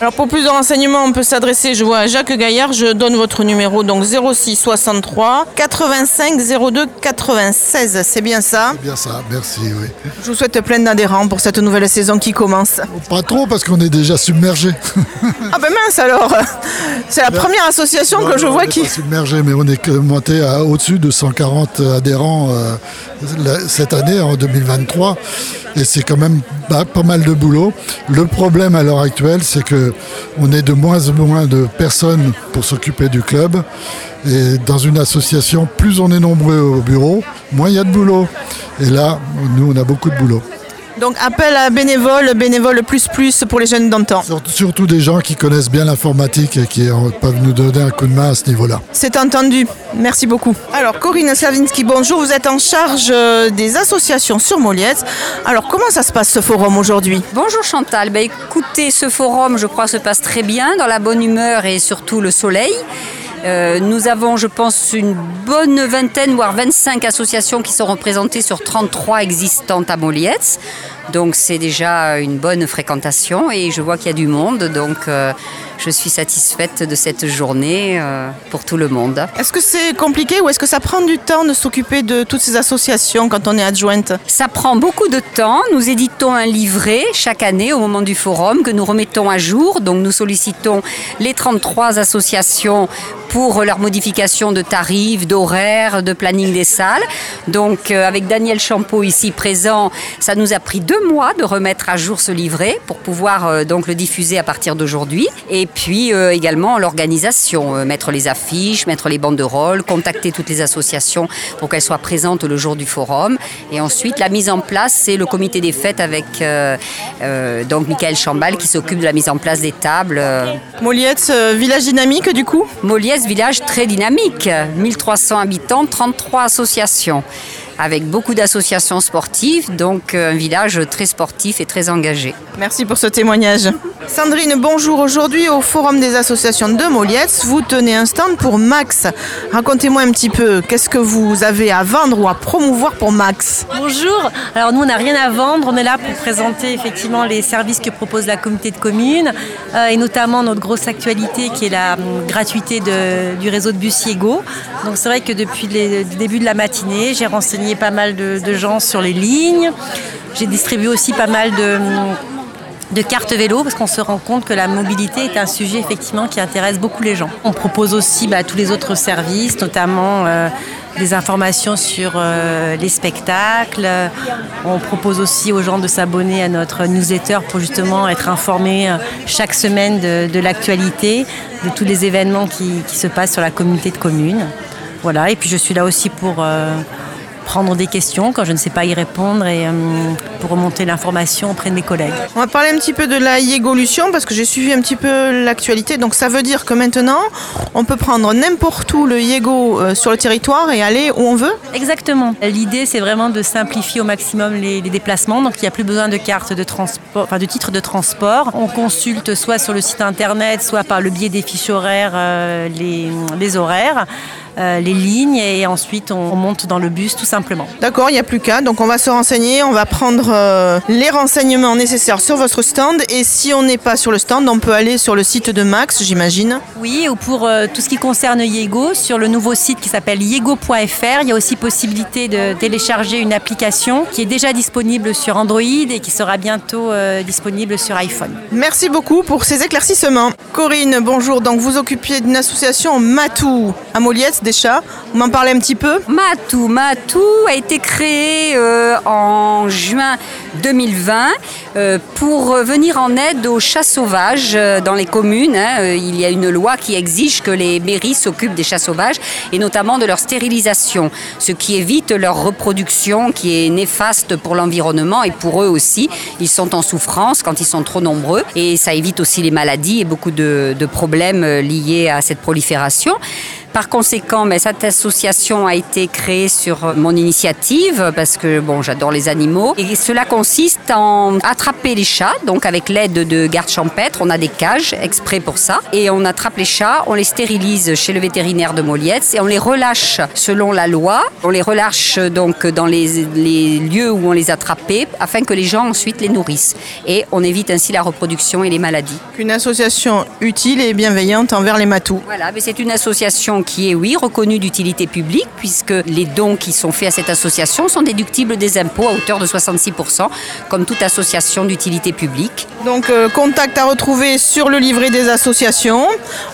Alors 0.02 0.14
pour 0.14 0.28
plus 0.28 0.44
de 0.44 0.50
renseignements, 0.50 1.04
on 1.06 1.14
peut 1.14 1.24
s'adresser, 1.24 1.74
je 1.74 1.84
vois 1.86 2.00
à 2.00 2.08
Jacques 2.08 2.32
Gaillard, 2.38 2.74
je 2.74 2.92
donne 2.92 3.16
votre 3.16 3.44
numéro, 3.46 3.84
donc 3.84 4.04
06 4.04 4.56
63 4.58 5.46
85 5.56 6.38
02 6.72 6.86
96, 7.02 8.02
c'est 8.04 8.22
bien 8.22 8.42
ça? 8.42 8.72
C'est 8.74 8.82
bien 8.82 8.96
ça, 8.98 9.22
merci, 9.32 9.62
oui. 9.64 9.88
Je 10.24 10.28
vous 10.32 10.36
souhaite 10.36 10.60
plein 10.62 10.80
d'adhérents 10.80 11.28
pour 11.30 11.40
cette 11.40 11.58
nouvelle 11.60 11.88
saison 11.88 12.20
qui 12.20 12.34
commence. 12.34 12.82
Pas 13.10 13.22
trop 13.22 13.48
parce 13.48 13.64
qu'on 13.64 13.80
est 13.80 13.90
déjà 13.90 14.18
submergé. 14.18 14.72
Ah 15.54 15.58
ben 15.62 15.70
mince 15.70 16.00
alors 16.00 16.34
C'est 17.08 17.22
la 17.22 17.32
première 17.32 17.66
association 17.68 18.26
que 18.26 18.38
je 18.38 18.46
vois 18.48 18.66
qui... 18.68 18.86
submergé, 18.86 19.42
mais 19.42 19.54
on 19.54 19.66
est 19.66 19.88
monté 19.88 20.42
à 20.44 20.64
au-dessus 20.64 21.00
de 21.00 21.10
140 21.12 21.80
adhérents 21.96 22.50
euh, 22.52 22.76
cette 23.68 23.94
année, 23.94 24.20
en 24.20 24.36
2023. 24.36 25.18
Et 25.78 25.84
c'est 25.84 26.04
quand 26.04 26.18
même 26.18 26.42
pas 26.70 27.04
mal 27.04 27.24
de 27.24 27.34
boulot. 27.34 27.74
Le 28.10 28.26
problème 28.26 28.76
à 28.76 28.84
l'heure 28.84 29.00
actuelle, 29.00 29.44
c'est 29.44 29.64
que 29.64 29.94
on 30.38 30.52
est 30.52 30.62
de 30.62 30.74
moins 30.74 31.10
en 31.10 31.14
moins 31.14 31.46
de 31.46 31.68
personnes 31.78 32.32
pour 32.54 32.64
s'occuper 32.64 33.10
du 33.10 33.22
club. 33.22 33.62
Et 34.26 34.58
dans 34.66 34.78
une 34.78 34.98
association, 34.98 35.68
plus 35.78 36.00
on 36.00 36.12
est 36.12 36.20
nombreux 36.20 36.60
au 36.60 36.82
bureau, 36.82 37.24
moins 37.52 37.70
il 37.70 37.76
y 37.76 37.80
a 37.80 37.84
de 37.84 37.92
boulot. 37.92 38.28
Et 38.80 38.86
là, 38.86 39.20
nous, 39.58 39.72
on 39.72 39.76
a 39.80 39.84
beaucoup 39.84 40.10
de 40.10 40.18
boulot. 40.18 40.42
Donc 41.00 41.16
appel 41.20 41.56
à 41.56 41.70
bénévoles, 41.70 42.34
bénévoles 42.36 42.82
plus 42.84 43.08
plus 43.08 43.44
pour 43.48 43.60
les 43.60 43.66
jeunes 43.66 43.90
d'antan. 43.90 44.24
Surtout 44.46 44.88
des 44.88 45.02
gens 45.02 45.20
qui 45.20 45.36
connaissent 45.36 45.70
bien 45.70 45.86
l'informatique 45.86 46.58
et 46.58 46.68
qui 46.68 46.88
peuvent 47.22 47.42
nous 47.42 47.54
donner 47.54 47.82
un 47.82 47.90
coup 47.90 48.08
de 48.08 48.14
main 48.14 48.30
à 48.32 48.36
ce 48.36 48.48
niveau-là. 48.48 48.82
C'est 48.92 49.18
entendu. 49.18 49.68
Merci 49.96 50.26
beaucoup. 50.26 50.56
Alors, 50.74 51.00
Corinne 51.00 51.34
Slavinski, 51.36 51.84
bonjour. 51.84 52.20
Vous 52.20 52.32
êtes 52.32 52.48
en 52.48 52.60
charge 52.60 53.08
euh, 53.12 53.50
des 53.50 53.78
associations 53.78 54.40
sur 54.40 54.60
Moliette. 54.60 55.04
Alors, 55.46 55.68
comment 55.68 55.90
ça 55.90 56.04
se 56.04 56.12
passe 56.12 56.30
ce 56.30 56.42
forum 56.42 56.78
aujourd'hui? 56.78 57.22
Bonjour 57.34 57.64
Chantal, 57.64 58.10
Ben, 58.10 58.24
écoutez, 58.24 58.92
ce 58.92 59.10
forum, 59.10 59.58
je 59.58 59.68
crois, 59.68 59.88
se 59.88 59.98
passe 59.98 60.22
très 60.22 60.44
bien, 60.44 60.76
dans 60.78 60.88
la 60.88 61.00
bonne 61.00 61.22
humeur 61.24 61.66
et 61.66 61.80
surtout 61.80 62.22
le 62.22 62.32
soleil. 62.32 62.74
Euh, 63.46 63.80
nous 63.80 64.08
avons, 64.08 64.38
je 64.38 64.48
pense, 64.48 64.94
une 64.94 65.14
bonne 65.46 65.80
vingtaine, 65.86 66.34
voire 66.34 66.54
25 66.54 67.06
associations 67.06 67.62
qui 67.62 67.74
sont 67.74 67.86
représentées 67.86 68.42
sur 68.42 68.64
33 68.64 69.22
existantes 69.22 69.90
à 69.92 69.98
Moliette. 69.98 70.60
Donc 71.14 71.36
c'est 71.36 71.58
déjà 71.58 72.20
une 72.20 72.38
bonne 72.38 72.66
fréquentation 72.68 73.52
et 73.52 73.72
je 73.72 73.82
vois 73.82 73.98
qu'il 73.98 74.08
y 74.08 74.10
a 74.10 74.14
du 74.14 74.28
monde. 74.28 74.64
Donc 74.66 75.08
euh, 75.08 75.34
je 75.78 75.90
suis 75.90 76.10
satisfaite 76.10 76.84
de 76.84 76.96
cette 76.96 77.28
journée 77.28 78.00
euh, 78.00 78.30
pour 78.50 78.66
tout 78.66 78.78
le 78.78 78.88
monde. 78.88 79.28
Est-ce 79.38 79.54
que 79.54 79.62
c'est 79.62 79.96
compliqué 79.96 80.42
ou 80.42 80.50
est-ce 80.50 80.60
que 80.60 80.66
ça 80.66 80.80
prend 80.80 81.02
du 81.02 81.18
temps 81.18 81.46
de 81.46 81.54
s'occuper 81.54 82.04
de 82.04 82.24
toutes 82.24 82.42
ces 82.42 82.56
associations 82.56 83.30
quand 83.30 83.48
on 83.48 83.58
est 83.58 83.64
adjointe? 83.64 84.14
Ça 84.28 84.48
prend 84.48 84.76
beaucoup 84.76 85.08
de 85.08 85.22
temps. 85.36 85.62
Nous 85.74 85.90
éditons 85.90 86.34
un 86.34 86.46
livret 86.46 87.04
chaque 87.14 87.44
année 87.44 87.74
au 87.74 87.80
moment 87.80 88.02
du 88.02 88.16
forum 88.16 88.64
que 88.64 88.72
nous 88.72 88.86
remettons 88.86 89.30
à 89.30 89.38
jour. 89.38 89.82
Donc 89.82 89.98
nous 89.98 90.12
sollicitons 90.12 90.82
les 91.20 91.34
33 91.34 92.00
associations 92.00 92.90
pour 93.30 93.66
leur 93.66 93.80
modification 93.80 94.54
de 94.54 94.62
tarifs, 94.62 95.28
d'horaires, 95.28 96.04
de 96.04 96.14
planning 96.14 96.54
des 96.54 96.64
salles. 96.64 97.04
Donc 97.50 97.92
euh, 97.92 98.08
avec 98.08 98.28
Daniel 98.28 98.62
Champeau 98.62 99.04
ici 99.04 99.32
présent, 99.32 99.92
ça 100.22 100.36
nous 100.36 100.54
a 100.54 100.60
pris 100.60 100.80
deux 100.80 100.95
mois 101.08 101.34
de 101.34 101.44
remettre 101.44 101.90
à 101.90 101.98
jour 101.98 102.20
ce 102.20 102.32
livret 102.32 102.80
pour 102.88 102.98
pouvoir 102.98 103.48
euh, 103.48 103.64
donc 103.64 103.88
le 103.88 103.96
diffuser 103.96 104.38
à 104.38 104.44
partir 104.44 104.76
d'aujourd'hui. 104.76 105.28
Et 105.50 105.66
puis 105.66 106.14
euh, 106.14 106.32
également 106.34 106.78
l'organisation, 106.78 107.76
euh, 107.76 107.86
mettre 107.86 108.12
les 108.12 108.28
affiches, 108.28 108.88
mettre 108.88 109.10
les 109.10 109.18
banderoles, 109.18 109.84
contacter 109.84 110.32
toutes 110.32 110.50
les 110.50 110.62
associations 110.62 111.28
pour 111.60 111.70
qu'elles 111.70 111.82
soient 111.82 111.98
présentes 111.98 112.44
le 112.44 112.58
jour 112.58 112.76
du 112.76 112.86
forum. 112.86 113.38
Et 113.72 113.80
ensuite 113.80 114.20
la 114.20 114.30
mise 114.30 114.50
en 114.50 114.60
place, 114.60 114.94
c'est 114.94 115.18
le 115.18 115.26
comité 115.26 115.62
des 115.62 115.72
fêtes 115.72 116.00
avec 116.00 116.26
donc 117.70 117.88
Michael 117.88 118.16
Chambal 118.16 118.58
qui 118.58 118.68
s'occupe 118.68 119.00
de 119.00 119.04
la 119.04 119.14
mise 119.14 119.30
en 119.30 119.38
place 119.38 119.62
des 119.62 119.72
tables. 119.72 120.22
Moliette, 120.82 121.32
village 121.56 121.84
dynamique 121.84 122.34
du 122.34 122.46
coup? 122.46 122.68
Moliès, 122.84 123.26
village 123.26 123.62
très 123.62 123.88
dynamique, 123.88 124.50
1300 124.76 125.40
habitants, 125.40 125.86
33 125.86 126.44
associations, 126.44 127.24
avec 127.78 128.06
beaucoup 128.10 128.34
d'associations 128.34 129.02
sportives, 129.02 129.76
donc 129.76 130.14
euh, 130.14 130.32
un 130.32 130.36
village 130.36 130.82
très 130.90 131.06
sportif 131.06 131.60
et 131.60 131.66
très 131.66 131.90
engagé. 131.90 132.34
Merci 132.58 132.86
pour 132.86 132.98
ce 132.98 133.08
témoignage. 133.08 133.70
Sandrine, 134.08 134.56
bonjour. 134.58 135.00
Aujourd'hui, 135.00 135.50
au 135.50 135.62
Forum 135.62 136.00
des 136.00 136.16
associations 136.16 136.70
de 136.70 136.84
Moliette, 136.86 137.42
vous 137.46 137.62
tenez 137.62 137.96
un 137.96 138.06
stand 138.06 138.38
pour 138.38 138.58
Max. 138.58 139.08
Racontez-moi 139.52 140.04
un 140.04 140.12
petit 140.12 140.30
peu, 140.30 140.62
qu'est-ce 140.62 140.88
que 140.90 140.98
vous 141.00 141.44
avez 141.44 141.72
à 141.72 141.84
vendre 141.84 142.20
ou 142.20 142.28
à 142.30 142.36
promouvoir 142.36 142.94
pour 142.94 143.12
Max? 143.12 143.66
Bonjour, 143.78 144.32
alors 144.54 144.72
nous 144.72 144.82
on 144.82 144.86
n'a 144.86 144.96
rien 144.98 145.16
à 145.16 145.30
vendre, 145.30 145.68
on 145.72 145.76
est 145.76 145.84
là 145.84 145.98
pour 145.98 146.14
présenter 146.16 146.74
effectivement 146.74 147.26
les 147.26 147.42
services 147.42 147.80
que 147.80 147.90
propose 147.90 148.26
la 148.28 148.38
communauté 148.38 148.72
de 148.72 148.78
communes 148.78 149.34
euh, 149.74 149.88
et 149.88 149.98
notamment 149.98 150.44
notre 150.44 150.62
grosse 150.62 150.88
actualité 150.88 151.50
qui 151.50 151.66
est 151.66 151.70
la 151.70 151.94
hum, 151.94 152.28
gratuité 152.28 152.80
de- 152.80 153.36
du 153.42 153.50
réseau 153.50 153.72
de 153.72 153.78
bus 153.78 154.06
Yego. 154.06 154.44
Donc 154.86 154.98
c'est 154.98 155.10
vrai 155.10 155.22
que 155.22 155.34
depuis 155.34 155.68
le 155.68 156.04
début 156.04 156.40
de 156.40 156.46
la 156.46 156.54
matinée, 156.54 157.14
j'ai 157.16 157.26
renseigné 157.26 157.65
pas 157.74 157.90
mal 157.90 158.16
de, 158.16 158.54
gens 158.54 158.80
sur 158.80 159.02
les 159.02 159.14
lignes, 159.14 159.72
j'ai 160.36 160.46
distribué 160.46 160.88
aussi 160.88 161.14
pas 161.14 161.26
mal 161.26 161.50
de... 161.52 163.02
cartes 163.02 163.34
vélo 163.34 163.64
parce 163.64 163.74
qu'on 163.74 163.88
se 163.88 164.02
rend 164.02 164.20
compte 164.20 164.46
que 164.46 164.54
la 164.54 164.68
mobilité 164.68 165.26
est 165.26 165.38
un 165.38 165.48
sujet 165.48 165.80
effectivement 165.80 166.28
qui 166.28 166.40
intéresse 166.40 166.78
beaucoup 166.78 167.02
les 167.02 167.16
gens. 167.16 167.30
On 167.44 167.54
propose 167.54 167.96
aussi 167.96 168.28
bah, 168.28 168.44
tous 168.44 168.58
les 168.58 168.70
autres 168.70 168.96
services, 168.96 169.60
notamment 169.60 170.26
euh, 170.28 170.50
des 170.98 171.14
informations 171.14 171.76
sur 171.76 172.14
euh, 172.16 172.76
les 172.76 172.90
spectacles. 172.90 173.88
On 174.66 174.80
propose 174.80 175.20
aussi 175.20 175.52
aux 175.52 175.62
gens 175.62 175.80
de 175.80 175.88
s'abonner 175.88 176.44
à 176.44 176.50
notre 176.50 176.86
newsletter 176.86 177.40
pour 177.50 177.60
justement 177.60 178.08
être 178.08 178.30
informés 178.30 178.90
euh, 178.90 178.98
chaque 179.26 179.54
semaine 179.54 180.00
de, 180.00 180.40
l'actualité, 180.40 181.26
de 181.64 181.70
tous 181.70 181.86
les 181.86 182.06
événements 182.06 182.48
qui, 182.48 182.84
se 182.88 183.08
passent 183.08 183.34
sur 183.34 183.42
la 183.42 183.52
communauté 183.52 183.92
de 183.92 183.98
communes. 183.98 184.46
Voilà, 185.04 185.30
et 185.30 185.36
puis 185.36 185.50
je 185.50 185.58
suis 185.58 185.74
là 185.74 185.84
aussi 185.84 186.10
pour 186.10 186.44
prendre 187.46 187.76
des 187.76 187.88
questions 187.88 188.34
quand 188.34 188.44
je 188.44 188.52
ne 188.52 188.58
sais 188.58 188.70
pas 188.70 188.84
y 188.86 188.94
répondre 188.94 189.46
et 189.46 189.68
euh, 189.68 189.72
pour 190.42 190.50
remonter 190.50 190.84
l'information 190.86 191.52
auprès 191.52 191.70
de 191.70 191.76
mes 191.76 191.82
collègues. 191.82 192.14
On 192.36 192.40
va 192.40 192.48
parler 192.48 192.70
un 192.70 192.78
petit 192.78 192.94
peu 192.94 193.08
de 193.08 193.16
la 193.16 193.40
Yégolution 193.40 194.12
parce 194.12 194.26
que 194.26 194.34
j'ai 194.34 194.46
suivi 194.46 194.74
un 194.74 194.82
petit 194.82 194.96
peu 194.96 195.44
l'actualité. 195.44 195.98
Donc 195.98 196.16
ça 196.16 196.28
veut 196.28 196.44
dire 196.44 196.66
que 196.66 196.74
maintenant, 196.74 197.20
on 197.74 197.86
peut 197.86 197.96
prendre 197.96 198.34
n'importe 198.34 198.92
où 198.94 199.06
le 199.06 199.22
Yégo 199.22 199.80
euh, 199.80 199.96
sur 199.96 200.12
le 200.12 200.18
territoire 200.18 200.72
et 200.72 200.82
aller 200.82 201.12
où 201.12 201.22
on 201.22 201.36
veut 201.36 201.54
Exactement. 201.74 202.36
L'idée, 202.42 202.86
c'est 202.86 203.00
vraiment 203.00 203.30
de 203.30 203.42
simplifier 203.42 204.02
au 204.02 204.04
maximum 204.04 204.54
les, 204.54 204.82
les 204.82 204.90
déplacements. 204.90 205.42
Donc, 205.42 205.54
il 205.58 205.62
n'y 205.62 205.68
a 205.68 205.72
plus 205.72 205.84
besoin 205.84 206.10
de 206.10 206.18
carte 206.18 206.54
de 206.54 206.64
transport, 206.64 207.24
enfin 207.24 207.38
de 207.38 207.46
titre 207.46 207.72
de 207.72 207.80
transport. 207.80 208.52
On 208.54 208.68
consulte 208.68 209.36
soit 209.36 209.60
sur 209.60 209.74
le 209.74 209.82
site 209.82 210.02
internet, 210.02 210.62
soit 210.64 210.84
par 210.84 211.02
le 211.02 211.10
biais 211.10 211.30
des 211.30 211.42
fiches 211.42 211.70
horaires, 211.70 212.14
euh, 212.16 212.68
les, 212.70 213.10
les 213.40 213.58
horaires, 213.58 214.06
euh, 214.58 214.80
les 214.80 214.94
lignes, 214.94 215.38
et 215.38 215.66
ensuite 215.68 216.12
on, 216.12 216.32
on 216.32 216.36
monte 216.36 216.66
dans 216.66 216.80
le 216.80 216.90
bus 216.90 217.16
tout 217.16 217.26
simplement. 217.26 217.68
D'accord, 217.82 218.10
il 218.10 218.14
n'y 218.14 218.20
a 218.20 218.24
plus 218.24 218.40
qu'à. 218.40 218.62
Donc 218.62 218.80
on 218.82 218.88
va 218.88 218.98
se 218.98 219.10
renseigner, 219.10 219.64
on 219.64 219.72
va 219.72 219.86
prendre 219.86 220.30
euh, 220.30 220.80
les 220.88 221.10
renseignements 221.10 221.76
nécessaires 221.76 222.22
sur 222.22 222.38
votre 222.38 222.62
stand. 222.62 223.02
Et 223.10 223.24
si 223.24 223.54
on 223.54 223.64
n'est 223.64 223.78
pas 223.78 223.98
sur 223.98 224.12
le 224.12 224.18
stand, 224.18 224.48
on 224.48 224.60
peut 224.60 224.74
aller 224.74 224.98
sur 224.98 225.16
le 225.16 225.24
site 225.24 225.50
de 225.50 225.64
Max, 225.64 226.04
j'imagine. 226.04 226.60
Oui, 226.80 227.08
ou 227.10 227.16
pour 227.16 227.46
euh, 227.46 227.66
tout 227.74 227.82
ce 227.82 227.90
qui 227.90 227.98
concerne 227.98 228.42
Yego, 228.42 228.94
sur 228.94 229.18
le 229.18 229.28
nouveau 229.28 229.56
site 229.56 229.80
qui 229.80 229.90
s'appelle 229.90 230.22
yego.fr, 230.22 231.22
il 231.22 231.28
y 231.28 231.32
a 231.32 231.36
aussi 231.36 231.56
possibilité 231.56 232.28
de 232.28 232.54
télécharger 232.54 233.20
une 233.20 233.34
application 233.34 234.06
qui 234.12 234.22
est 234.22 234.26
déjà 234.26 234.54
disponible 234.54 235.14
sur 235.14 235.38
Android 235.38 235.62
et 235.62 236.00
qui 236.00 236.12
sera 236.12 236.38
bientôt 236.38 236.92
disponible 237.26 237.78
sur 237.78 237.96
iPhone. 237.96 238.32
Merci 238.52 238.90
beaucoup 238.90 239.24
pour 239.24 239.44
ces 239.44 239.64
éclaircissements. 239.64 240.32
Corinne, 240.54 241.00
bonjour. 241.02 241.42
Donc 241.42 241.60
vous 241.60 241.78
occupiez 241.78 242.22
d'une 242.22 242.36
association 242.36 243.00
Matou 243.00 243.74
à 243.94 244.00
Moliette 244.00 244.44
chats. 244.54 244.82
Vous 245.12 245.18
m'en 245.18 245.30
parlez 245.30 245.52
un 245.52 245.60
petit 245.60 245.76
peu? 245.76 246.00
Matou, 246.08 246.68
Matou 246.68 247.24
a 247.48 247.54
été 247.54 247.80
créé 247.80 248.56
euh, 248.56 248.98
en 249.06 249.70
juin 249.70 250.18
2020 250.62 251.28
euh, 251.76 252.00
pour 252.16 252.56
venir 252.56 252.98
en 252.98 253.16
aide 253.16 253.46
aux 253.48 253.60
chats 253.60 253.84
sauvages 253.84 254.54
euh, 254.56 254.80
dans 254.82 254.94
les 254.94 255.06
communes. 255.06 255.56
hein. 255.56 255.80
Euh, 255.80 255.96
Il 255.96 256.20
y 256.20 256.26
a 256.26 256.30
une 256.30 256.50
loi 256.50 256.78
qui 256.78 256.96
exige 256.96 257.42
que 257.42 257.52
les 257.52 257.80
mairies 257.80 258.14
s'occupent 258.14 258.56
des 258.56 258.64
chats 258.64 258.80
sauvages 258.80 259.18
et 259.52 259.60
notamment 259.60 259.98
de 259.98 260.06
leur 260.06 260.20
stérilisation, 260.20 261.12
ce 261.40 261.52
qui 261.52 261.76
évite 261.76 262.12
leur 262.12 262.42
reproduction 262.44 263.32
qui 263.32 263.66
est 263.66 263.70
néfaste 263.70 264.36
pour 264.38 264.56
l'environnement 264.56 265.24
et 265.24 265.32
pour 265.32 265.64
eux 265.64 265.68
aussi. 265.68 266.10
Ils 266.40 266.50
sont 266.50 266.74
en 266.76 266.82
souffrance 266.82 267.44
quand 267.44 267.60
ils 267.60 267.66
sont 267.66 267.84
trop 267.84 268.02
nombreux 268.02 268.44
et 268.56 268.78
ça 268.78 268.94
évite 268.94 269.20
aussi 269.20 269.42
les 269.42 269.52
maladies 269.52 270.02
et 270.02 270.06
beaucoup 270.06 270.32
de, 270.32 270.76
problèmes 270.92 271.44
liés 271.44 272.10
à 272.10 272.22
cette 272.22 272.40
prolifération. 272.40 273.16
Par 273.74 273.90
conséquent, 273.90 274.48
cette 274.58 274.86
association 274.86 275.68
a 275.68 275.76
été 275.76 276.08
créée 276.08 276.48
sur 276.48 276.96
mon 276.96 277.14
initiative 277.14 278.14
parce 278.16 278.38
que 278.38 278.62
bon, 278.62 278.82
j'adore 278.82 279.12
les 279.12 279.28
animaux. 279.28 279.74
Et 279.78 279.96
cela 279.96 280.24
consiste 280.46 280.92
en 280.92 281.40
attraper 281.40 281.96
les 281.96 282.04
chats, 282.04 282.36
donc 282.46 282.68
avec 282.68 282.88
l'aide 282.88 283.14
de 283.14 283.48
gardes 283.48 283.68
champêtres. 283.68 284.20
On 284.22 284.30
a 284.30 284.38
des 284.38 284.48
cages 284.48 284.94
exprès 285.02 285.40
pour 285.40 285.58
ça. 285.58 285.80
Et 285.92 286.12
on 286.12 286.24
attrape 286.24 286.58
les 286.58 286.66
chats, 286.66 287.04
on 287.08 287.16
les 287.16 287.24
stérilise 287.24 287.96
chez 287.96 288.14
le 288.14 288.20
vétérinaire 288.20 288.76
de 288.76 288.84
Molietz 288.84 289.34
et 289.34 289.40
on 289.40 289.48
les 289.48 289.58
relâche 289.58 290.22
selon 290.36 290.72
la 290.72 290.86
loi. 290.86 291.24
On 291.44 291.50
les 291.50 291.64
relâche 291.64 292.20
donc 292.20 292.68
dans 292.68 292.86
les, 292.86 293.26
les 293.34 293.80
lieux 293.80 294.12
où 294.12 294.28
on 294.28 294.34
les 294.34 294.52
a 294.52 294.54
attrapés 294.54 295.08
afin 295.20 295.42
que 295.42 295.56
les 295.56 295.64
gens 295.64 295.90
ensuite 295.90 296.22
les 296.22 296.30
nourrissent. 296.30 296.76
Et 297.08 297.26
on 297.32 297.44
évite 297.44 297.72
ainsi 297.72 297.92
la 297.92 298.04
reproduction 298.04 298.64
et 298.64 298.70
les 298.70 298.78
maladies. 298.78 299.18
Une 299.40 299.50
association 299.50 300.26
utile 300.42 300.80
et 300.80 300.94
bienveillante 300.94 301.54
envers 301.54 301.80
les 301.80 301.88
matous. 301.88 302.22
Voilà, 302.26 302.52
mais 302.52 302.60
c'est 302.60 302.78
une 302.78 302.92
association 302.92 303.64
qui 303.64 303.90
est, 303.90 303.96
oui, 303.96 304.16
reconnue 304.16 304.60
d'utilité 304.60 305.08
publique, 305.08 305.48
puisque 305.58 305.94
les 306.06 306.26
dons 306.26 306.56
qui 306.56 306.72
sont 306.72 306.92
faits 306.92 307.08
à 307.08 307.12
cette 307.12 307.32
association 307.32 307.88
sont 307.88 308.04
déductibles 308.04 308.58
des 308.58 308.78
impôts 308.78 309.08
à 309.08 309.14
hauteur 309.14 309.40
de 309.40 309.48
66%, 309.48 310.28
comme 310.70 310.86
toute 310.86 311.02
association 311.02 311.66
d'utilité 311.66 312.12
publique. 312.12 312.68
Donc, 312.86 313.10
euh, 313.10 313.30
contact 313.30 313.78
à 313.78 313.86
retrouver 313.86 314.38
sur 314.38 314.70
le 314.70 314.78
livret 314.78 315.10
des 315.10 315.30
associations. 315.30 316.08